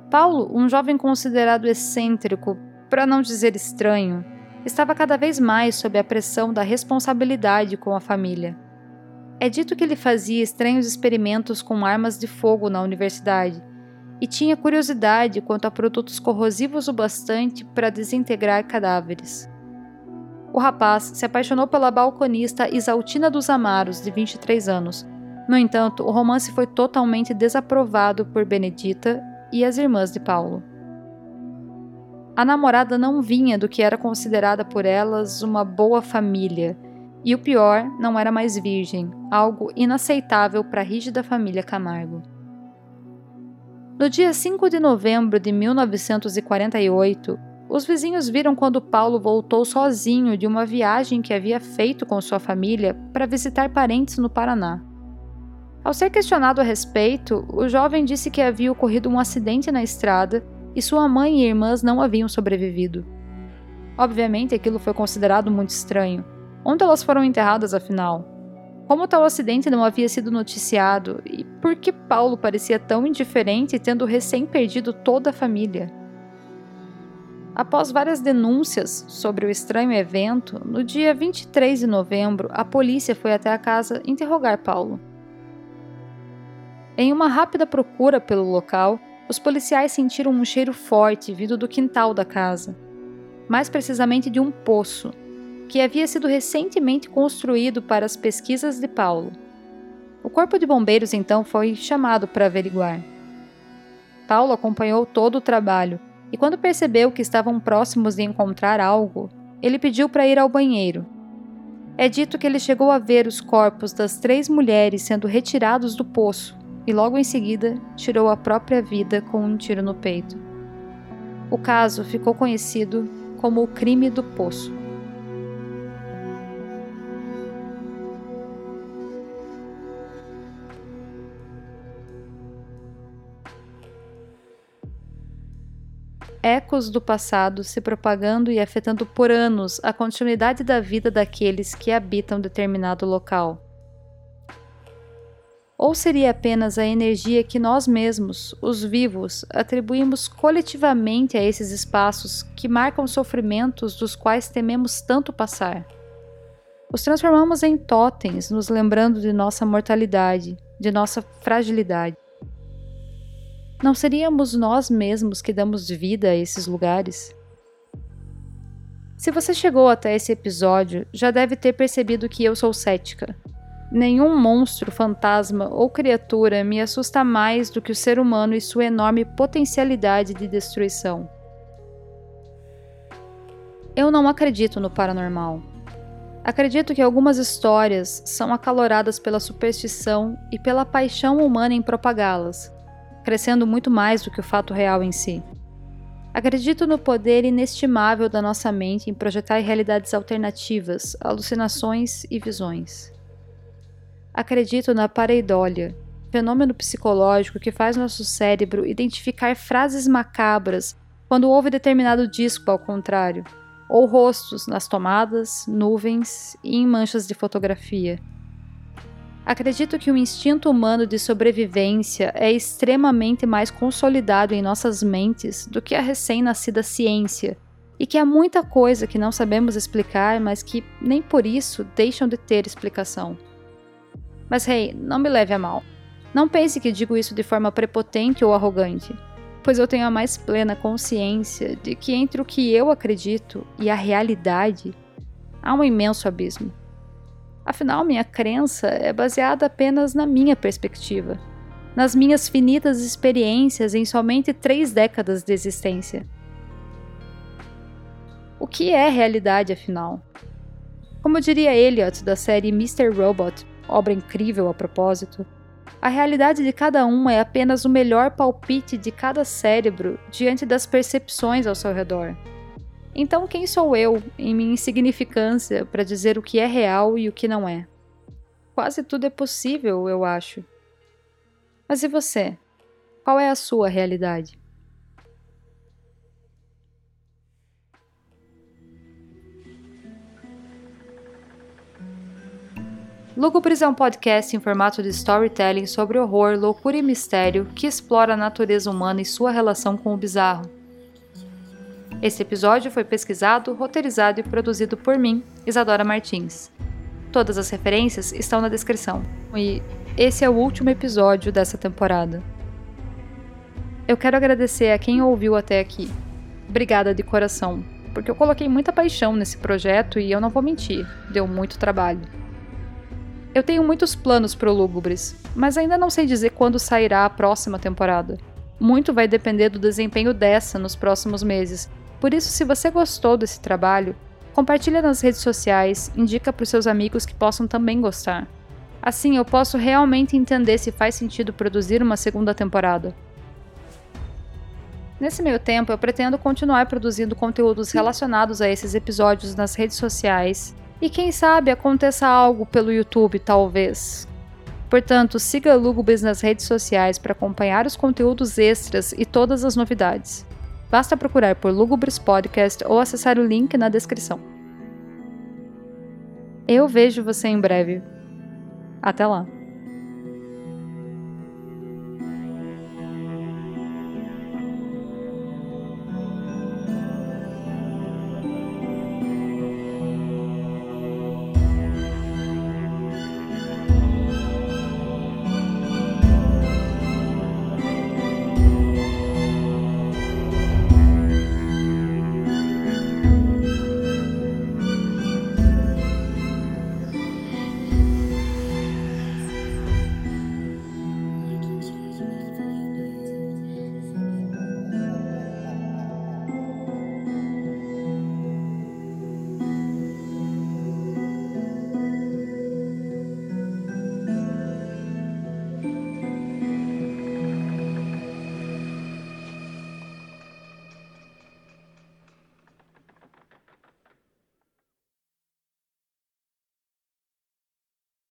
Paulo, 0.09 0.49
um 0.51 0.67
jovem 0.67 0.97
considerado 0.97 1.67
excêntrico, 1.67 2.57
para 2.89 3.05
não 3.05 3.21
dizer 3.21 3.55
estranho, 3.55 4.25
estava 4.65 4.95
cada 4.95 5.17
vez 5.17 5.39
mais 5.39 5.75
sob 5.75 5.99
a 5.99 6.03
pressão 6.03 6.51
da 6.51 6.63
responsabilidade 6.63 7.77
com 7.77 7.95
a 7.95 7.99
família. 7.99 8.57
É 9.41 9.49
dito 9.49 9.75
que 9.75 9.83
ele 9.83 9.95
fazia 9.95 10.43
estranhos 10.43 10.85
experimentos 10.85 11.61
com 11.61 11.85
armas 11.85 12.19
de 12.19 12.27
fogo 12.27 12.69
na 12.69 12.81
universidade 12.81 13.63
e 14.19 14.27
tinha 14.27 14.57
curiosidade 14.57 15.39
quanto 15.39 15.65
a 15.65 15.71
produtos 15.71 16.19
corrosivos 16.19 16.89
o 16.89 16.93
bastante 16.93 17.63
para 17.63 17.89
desintegrar 17.89 18.67
cadáveres. 18.67 19.49
O 20.51 20.59
rapaz 20.59 21.11
se 21.15 21.25
apaixonou 21.25 21.67
pela 21.67 21.89
balconista 21.89 22.67
Isaltina 22.67 23.29
dos 23.29 23.49
Amaros, 23.49 24.01
de 24.01 24.11
23 24.11 24.67
anos. 24.67 25.07
No 25.47 25.57
entanto, 25.57 26.03
o 26.03 26.11
romance 26.11 26.51
foi 26.51 26.67
totalmente 26.67 27.33
desaprovado 27.33 28.25
por 28.25 28.43
Benedita 28.43 29.23
e 29.53 29.63
as 29.63 29.77
irmãs 29.77 30.11
de 30.11 30.19
Paulo. 30.19 30.61
A 32.35 32.43
namorada 32.43 32.97
não 32.97 33.21
vinha 33.21 33.57
do 33.57 33.69
que 33.69 33.81
era 33.81 33.97
considerada 33.97 34.65
por 34.65 34.85
elas 34.85 35.41
uma 35.41 35.63
boa 35.63 36.01
família, 36.01 36.77
e 37.23 37.35
o 37.35 37.39
pior, 37.39 37.83
não 37.99 38.17
era 38.17 38.31
mais 38.31 38.57
virgem, 38.57 39.11
algo 39.31 39.71
inaceitável 39.75 40.63
para 40.63 40.81
a 40.81 40.83
rígida 40.83 41.23
família 41.23 41.63
Camargo. 41.63 42.21
No 43.99 44.09
dia 44.09 44.33
5 44.33 44.69
de 44.69 44.79
novembro 44.79 45.39
de 45.39 45.51
1948, 45.51 47.37
os 47.69 47.85
vizinhos 47.85 48.29
viram 48.29 48.55
quando 48.55 48.81
Paulo 48.81 49.19
voltou 49.19 49.63
sozinho 49.65 50.37
de 50.37 50.47
uma 50.47 50.65
viagem 50.65 51.21
que 51.21 51.33
havia 51.33 51.59
feito 51.59 52.05
com 52.05 52.19
sua 52.21 52.39
família 52.39 52.95
para 53.13 53.27
visitar 53.27 53.69
parentes 53.69 54.17
no 54.17 54.29
Paraná. 54.29 54.81
Ao 55.83 55.93
ser 55.93 56.09
questionado 56.09 56.61
a 56.61 56.63
respeito, 56.63 57.45
o 57.53 57.67
jovem 57.67 58.05
disse 58.05 58.31
que 58.31 58.41
havia 58.41 58.71
ocorrido 58.71 59.09
um 59.09 59.19
acidente 59.19 59.71
na 59.71 59.83
estrada 59.83 60.43
e 60.75 60.81
sua 60.81 61.07
mãe 61.07 61.41
e 61.41 61.47
irmãs 61.47 61.83
não 61.83 62.01
haviam 62.01 62.27
sobrevivido. 62.27 63.05
Obviamente, 63.97 64.55
aquilo 64.55 64.79
foi 64.79 64.93
considerado 64.93 65.51
muito 65.51 65.69
estranho. 65.69 66.23
Onde 66.63 66.83
elas 66.83 67.03
foram 67.03 67.23
enterradas, 67.23 67.73
afinal? 67.73 68.27
Como 68.87 69.07
tal 69.07 69.23
acidente 69.23 69.69
não 69.69 69.83
havia 69.83 70.09
sido 70.09 70.31
noticiado 70.31 71.21
e 71.23 71.43
por 71.43 71.75
que 71.75 71.91
Paulo 71.91 72.35
parecia 72.35 72.79
tão 72.79 73.05
indiferente 73.05 73.77
tendo 73.77 74.03
recém 74.03 74.45
perdido 74.45 74.91
toda 74.91 75.29
a 75.29 75.33
família? 75.33 75.91
Após 77.55 77.91
várias 77.91 78.19
denúncias 78.19 79.05
sobre 79.07 79.45
o 79.45 79.49
estranho 79.49 79.91
evento, 79.91 80.59
no 80.65 80.83
dia 80.83 81.13
23 81.13 81.79
de 81.79 81.87
novembro, 81.87 82.49
a 82.51 82.65
polícia 82.65 83.13
foi 83.13 83.33
até 83.33 83.51
a 83.51 83.57
casa 83.57 84.01
interrogar 84.05 84.57
Paulo. 84.59 84.99
Em 86.97 87.13
uma 87.13 87.27
rápida 87.27 87.67
procura 87.67 88.19
pelo 88.19 88.49
local, 88.49 88.99
os 89.29 89.37
policiais 89.37 89.91
sentiram 89.91 90.31
um 90.31 90.43
cheiro 90.43 90.73
forte 90.73 91.33
vindo 91.33 91.57
do 91.57 91.67
quintal 91.67 92.13
da 92.13 92.25
casa, 92.25 92.75
mais 93.47 93.69
precisamente 93.69 94.29
de 94.29 94.39
um 94.39 94.49
poço, 94.49 95.11
que 95.69 95.79
havia 95.79 96.07
sido 96.07 96.27
recentemente 96.27 97.07
construído 97.07 97.79
para 97.79 98.03
as 98.03 98.17
pesquisas 98.17 98.79
de 98.79 98.87
Paulo. 98.87 99.31
O 100.23 100.29
corpo 100.29 100.57
de 100.57 100.65
bombeiros 100.65 101.13
então 101.13 101.43
foi 101.43 101.75
chamado 101.75 102.27
para 102.27 102.47
averiguar. 102.47 102.99
Paulo 104.27 104.51
acompanhou 104.51 105.05
todo 105.05 105.35
o 105.35 105.41
trabalho 105.41 105.99
e 106.31 106.37
quando 106.37 106.57
percebeu 106.57 107.11
que 107.11 107.21
estavam 107.21 107.59
próximos 107.59 108.15
de 108.15 108.23
encontrar 108.23 108.81
algo, 108.81 109.29
ele 109.61 109.77
pediu 109.77 110.09
para 110.09 110.27
ir 110.27 110.39
ao 110.39 110.49
banheiro. 110.49 111.05
É 111.95 112.09
dito 112.09 112.37
que 112.39 112.47
ele 112.47 112.59
chegou 112.59 112.89
a 112.89 112.97
ver 112.97 113.27
os 113.27 113.39
corpos 113.39 113.93
das 113.93 114.17
três 114.17 114.49
mulheres 114.49 115.03
sendo 115.03 115.27
retirados 115.27 115.95
do 115.95 116.03
poço 116.03 116.57
e 116.87 116.93
logo 116.93 117.15
em 117.17 117.23
seguida 117.23 117.79
tirou 117.95 118.27
a 118.27 118.37
própria 118.37 118.81
vida 118.81 119.21
com 119.21 119.43
um 119.45 119.55
tiro 119.55 119.83
no 119.83 119.93
peito. 119.93 120.35
O 121.51 121.59
caso 121.59 122.03
ficou 122.03 122.33
conhecido 122.33 123.07
como 123.37 123.61
o 123.61 123.67
crime 123.67 124.09
do 124.09 124.23
poço. 124.23 124.78
Ecos 136.41 136.89
do 136.89 137.01
passado 137.01 137.63
se 137.63 137.81
propagando 137.81 138.51
e 138.51 138.59
afetando 138.59 139.05
por 139.05 139.31
anos 139.31 139.79
a 139.83 139.91
continuidade 139.91 140.63
da 140.63 140.79
vida 140.79 141.11
daqueles 141.11 141.75
que 141.75 141.91
habitam 141.91 142.39
determinado 142.39 143.05
local. 143.05 143.61
Ou 145.77 145.95
seria 145.95 146.31
apenas 146.31 146.77
a 146.77 146.85
energia 146.85 147.41
que 147.41 147.57
nós 147.57 147.87
mesmos, 147.87 148.53
os 148.61 148.83
vivos, 148.83 149.45
atribuímos 149.49 150.27
coletivamente 150.27 151.37
a 151.37 151.43
esses 151.43 151.71
espaços 151.71 152.43
que 152.55 152.67
marcam 152.67 153.07
sofrimentos 153.07 153.95
dos 153.95 154.13
quais 154.13 154.49
tememos 154.49 154.99
tanto 154.99 155.31
passar? 155.31 155.87
Os 156.91 157.01
transformamos 157.01 157.63
em 157.63 157.77
totens, 157.77 158.51
nos 158.51 158.67
lembrando 158.67 159.21
de 159.21 159.31
nossa 159.31 159.65
mortalidade, 159.65 160.57
de 160.77 160.91
nossa 160.91 161.21
fragilidade. 161.21 162.17
Não 163.81 163.93
seríamos 163.93 164.53
nós 164.53 164.89
mesmos 164.89 165.41
que 165.41 165.53
damos 165.53 165.87
vida 165.89 166.31
a 166.31 166.35
esses 166.35 166.67
lugares? 166.67 167.33
Se 169.17 169.31
você 169.31 169.53
chegou 169.53 169.87
até 169.87 170.13
esse 170.15 170.33
episódio, 170.33 171.07
já 171.13 171.31
deve 171.31 171.55
ter 171.55 171.71
percebido 171.71 172.27
que 172.27 172.43
eu 172.43 172.57
sou 172.57 172.73
cética. 172.73 173.33
Nenhum 173.89 174.37
monstro, 174.37 174.91
fantasma 174.91 175.69
ou 175.69 175.89
criatura 175.89 176.61
me 176.61 176.81
assusta 176.81 177.23
mais 177.23 177.69
do 177.69 177.81
que 177.81 177.91
o 177.91 177.95
ser 177.95 178.19
humano 178.19 178.53
e 178.53 178.59
sua 178.59 178.83
enorme 178.83 179.23
potencialidade 179.23 180.33
de 180.33 180.45
destruição. 180.45 181.29
Eu 183.95 184.11
não 184.11 184.27
acredito 184.27 184.79
no 184.81 184.89
paranormal. 184.89 185.61
Acredito 186.43 186.93
que 186.93 187.01
algumas 187.01 187.37
histórias 187.37 188.21
são 188.25 188.53
acaloradas 188.53 189.19
pela 189.19 189.39
superstição 189.39 190.37
e 190.51 190.59
pela 190.59 190.85
paixão 190.85 191.37
humana 191.37 191.73
em 191.73 191.81
propagá-las, 191.81 192.71
crescendo 193.29 193.67
muito 193.67 193.91
mais 193.91 194.23
do 194.23 194.31
que 194.31 194.39
o 194.39 194.43
fato 194.43 194.73
real 194.73 195.03
em 195.03 195.11
si. 195.11 195.43
Acredito 196.33 196.87
no 196.87 196.97
poder 196.97 197.45
inestimável 197.45 198.27
da 198.27 198.41
nossa 198.41 198.71
mente 198.71 199.07
em 199.07 199.13
projetar 199.13 199.59
realidades 199.59 200.15
alternativas, 200.15 201.15
alucinações 201.21 202.23
e 202.31 202.39
visões. 202.39 203.13
Acredito 204.33 204.95
na 204.95 205.07
pareidólia, 205.07 205.95
fenômeno 206.31 206.73
psicológico 206.73 207.59
que 207.59 207.71
faz 207.71 207.95
nosso 207.95 208.25
cérebro 208.25 208.83
identificar 208.83 209.55
frases 209.55 210.07
macabras 210.07 210.97
quando 211.27 211.51
ouve 211.51 211.69
determinado 211.69 212.27
disco 212.27 212.71
ao 212.71 212.79
contrário, 212.79 213.43
ou 213.87 214.07
rostos 214.07 214.65
nas 214.65 214.87
tomadas, 214.87 215.65
nuvens 215.67 216.57
e 216.63 216.77
em 216.77 216.87
manchas 216.87 217.27
de 217.27 217.35
fotografia. 217.35 218.19
Acredito 219.45 219.97
que 219.97 220.11
o 220.11 220.17
instinto 220.17 220.69
humano 220.69 221.07
de 221.07 221.17
sobrevivência 221.17 222.31
é 222.35 222.51
extremamente 222.51 223.45
mais 223.45 223.71
consolidado 223.71 224.53
em 224.53 224.61
nossas 224.61 225.01
mentes 225.01 225.65
do 225.65 225.81
que 225.81 225.95
a 225.95 226.01
recém-nascida 226.01 226.83
ciência, 226.83 227.57
e 227.99 228.05
que 228.05 228.17
há 228.17 228.25
muita 228.25 228.63
coisa 228.63 229.05
que 229.05 229.17
não 229.17 229.31
sabemos 229.31 229.75
explicar, 229.75 230.39
mas 230.39 230.63
que 230.63 230.83
nem 231.01 231.21
por 231.21 231.45
isso 231.45 231.85
deixam 231.95 232.27
de 232.27 232.37
ter 232.37 232.65
explicação. 232.65 233.37
Mas, 234.49 234.65
rei, 234.65 234.87
hey, 234.87 234.93
não 234.93 235.19
me 235.19 235.27
leve 235.27 235.53
a 235.53 235.59
mal. 235.59 235.83
Não 236.33 236.47
pense 236.47 236.79
que 236.79 236.91
digo 236.91 237.17
isso 237.17 237.35
de 237.35 237.43
forma 237.43 237.71
prepotente 237.71 238.45
ou 238.45 238.53
arrogante, 238.53 239.13
pois 239.63 239.77
eu 239.77 239.87
tenho 239.87 240.05
a 240.05 240.11
mais 240.11 240.37
plena 240.37 240.75
consciência 240.75 241.75
de 241.75 241.93
que 241.93 242.13
entre 242.13 242.41
o 242.41 242.45
que 242.45 242.71
eu 242.71 242.89
acredito 242.89 243.67
e 243.77 243.89
a 243.89 243.95
realidade 243.95 244.93
há 245.61 245.73
um 245.73 245.83
imenso 245.83 246.27
abismo. 246.27 246.71
Afinal, 247.69 248.03
minha 248.03 248.23
crença 248.23 248.87
é 248.87 249.13
baseada 249.13 249.67
apenas 249.67 250.15
na 250.15 250.25
minha 250.25 250.55
perspectiva, 250.55 251.39
nas 251.95 252.15
minhas 252.15 252.49
finitas 252.49 252.99
experiências 252.99 253.93
em 253.93 254.05
somente 254.05 254.51
três 254.51 254.91
décadas 254.91 255.43
de 255.43 255.53
existência. 255.53 256.25
O 258.59 258.65
que 258.65 258.89
é 258.89 259.07
realidade, 259.07 259.71
afinal? 259.71 260.19
Como 261.21 261.39
diria 261.39 261.75
Elliot 261.75 262.23
da 262.23 262.35
série 262.35 262.69
Mr. 262.69 263.09
Robot, 263.09 263.63
obra 263.87 264.13
incrível 264.13 264.67
a 264.67 264.73
propósito, 264.73 265.45
a 266.01 266.09
realidade 266.09 266.63
de 266.63 266.73
cada 266.73 267.05
um 267.05 267.29
é 267.29 267.39
apenas 267.39 267.85
o 267.85 267.89
melhor 267.89 268.31
palpite 268.31 268.97
de 268.97 269.11
cada 269.11 269.45
cérebro 269.45 270.19
diante 270.31 270.65
das 270.65 270.87
percepções 270.87 271.67
ao 271.67 271.75
seu 271.75 271.93
redor. 271.93 272.35
Então, 273.21 273.45
quem 273.45 273.67
sou 273.67 273.97
eu, 273.97 274.23
em 274.37 274.55
minha 274.55 274.71
insignificância, 274.71 275.85
para 275.85 276.05
dizer 276.05 276.37
o 276.37 276.41
que 276.41 276.57
é 276.57 276.65
real 276.65 277.17
e 277.17 277.27
o 277.27 277.33
que 277.33 277.49
não 277.49 277.67
é? 277.67 277.85
Quase 278.73 279.03
tudo 279.03 279.25
é 279.25 279.29
possível, 279.29 280.07
eu 280.07 280.23
acho. 280.23 280.63
Mas 281.85 282.01
e 282.01 282.07
você? 282.07 282.57
Qual 283.21 283.37
é 283.37 283.49
a 283.49 283.55
sua 283.55 283.89
realidade? 283.89 284.57
É 293.35 293.87
um 293.87 293.93
podcast 293.93 294.55
em 294.55 294.61
formato 294.61 295.03
de 295.03 295.09
storytelling 295.09 295.87
sobre 295.87 296.17
horror, 296.17 296.57
loucura 296.57 296.95
e 296.95 297.01
mistério 297.01 297.65
que 297.75 297.85
explora 297.85 298.35
a 298.35 298.37
natureza 298.37 298.89
humana 298.89 299.19
e 299.19 299.25
sua 299.25 299.51
relação 299.51 299.97
com 299.97 300.13
o 300.13 300.17
bizarro. 300.17 300.78
Esse 302.21 302.41
episódio 302.41 302.91
foi 302.91 303.05
pesquisado, 303.05 303.73
roteirizado 303.73 304.41
e 304.41 304.43
produzido 304.43 304.97
por 304.97 305.17
mim, 305.17 305.41
Isadora 305.65 306.03
Martins. 306.03 306.69
Todas 307.31 307.57
as 307.57 307.69
referências 307.69 308.33
estão 308.33 308.59
na 308.59 308.67
descrição. 308.67 309.23
E 309.55 309.81
esse 310.17 310.43
é 310.43 310.49
o 310.49 310.53
último 310.53 310.89
episódio 310.89 311.49
dessa 311.49 311.77
temporada. 311.77 312.43
Eu 314.05 314.17
quero 314.17 314.35
agradecer 314.35 314.91
a 314.91 314.99
quem 314.99 315.21
ouviu 315.21 315.55
até 315.55 315.79
aqui. 315.79 316.11
Obrigada 316.67 317.15
de 317.15 317.23
coração, 317.23 317.81
porque 318.13 318.29
eu 318.29 318.35
coloquei 318.35 318.67
muita 318.67 318.91
paixão 318.91 319.33
nesse 319.33 319.57
projeto 319.57 320.19
e 320.19 320.29
eu 320.29 320.41
não 320.41 320.49
vou 320.49 320.61
mentir, 320.61 321.07
deu 321.31 321.47
muito 321.47 321.79
trabalho. 321.79 322.27
Eu 323.55 323.63
tenho 323.63 323.81
muitos 323.81 324.13
planos 324.13 324.53
pro 324.53 324.73
Lúgubres, 324.73 325.37
mas 325.55 325.77
ainda 325.77 325.97
não 325.97 326.09
sei 326.09 326.25
dizer 326.25 326.49
quando 326.49 326.79
sairá 326.79 327.23
a 327.23 327.29
próxima 327.29 327.79
temporada. 327.79 328.37
Muito 328.77 329.13
vai 329.13 329.27
depender 329.27 329.69
do 329.69 329.79
desempenho 329.79 330.33
dessa 330.33 330.77
nos 330.77 330.95
próximos 330.95 331.43
meses, 331.43 331.89
por 332.19 332.33
isso, 332.33 332.49
se 332.49 332.63
você 332.63 332.89
gostou 332.89 333.37
desse 333.37 333.59
trabalho, 333.59 334.15
compartilha 334.53 335.01
nas 335.01 335.21
redes 335.21 335.39
sociais, 335.39 336.11
indica 336.15 336.51
para 336.51 336.63
os 336.63 336.69
seus 336.69 336.85
amigos 336.85 337.25
que 337.25 337.33
possam 337.33 337.67
também 337.67 338.01
gostar. 338.01 338.47
Assim, 339.01 339.37
eu 339.37 339.45
posso 339.45 339.77
realmente 339.77 340.35
entender 340.35 340.77
se 340.77 340.91
faz 340.91 341.15
sentido 341.15 341.53
produzir 341.53 342.01
uma 342.01 342.17
segunda 342.17 342.53
temporada. 342.53 343.15
Nesse 345.19 345.41
meio 345.41 345.59
tempo, 345.59 345.91
eu 345.91 345.97
pretendo 345.97 346.37
continuar 346.37 346.85
produzindo 346.85 347.35
conteúdos 347.35 347.91
relacionados 347.91 348.61
a 348.61 348.69
esses 348.69 348.93
episódios 348.95 349.55
nas 349.55 349.75
redes 349.75 349.97
sociais 349.97 350.75
e 351.01 351.09
quem 351.09 351.31
sabe 351.31 351.71
aconteça 351.71 352.27
algo 352.27 352.65
pelo 352.65 352.91
YouTube, 352.91 353.39
talvez. 353.39 354.27
Portanto, 354.89 355.39
siga 355.39 355.75
Lugubis 355.75 356.21
nas 356.21 356.41
redes 356.41 356.65
sociais 356.65 357.17
para 357.17 357.33
acompanhar 357.33 357.85
os 357.85 357.95
conteúdos 357.95 358.57
extras 358.57 359.13
e 359.13 359.25
todas 359.25 359.63
as 359.63 359.75
novidades. 359.75 360.45
Basta 360.89 361.15
procurar 361.15 361.55
por 361.55 361.71
Lugubres 361.71 362.17
Podcast 362.17 362.83
ou 362.85 362.99
acessar 362.99 363.37
o 363.37 363.45
link 363.45 363.77
na 363.77 363.89
descrição. 363.89 364.39
Eu 366.67 366.87
vejo 366.87 367.23
você 367.23 367.47
em 367.47 367.59
breve. 367.59 368.01
Até 369.01 369.25
lá! 369.25 369.58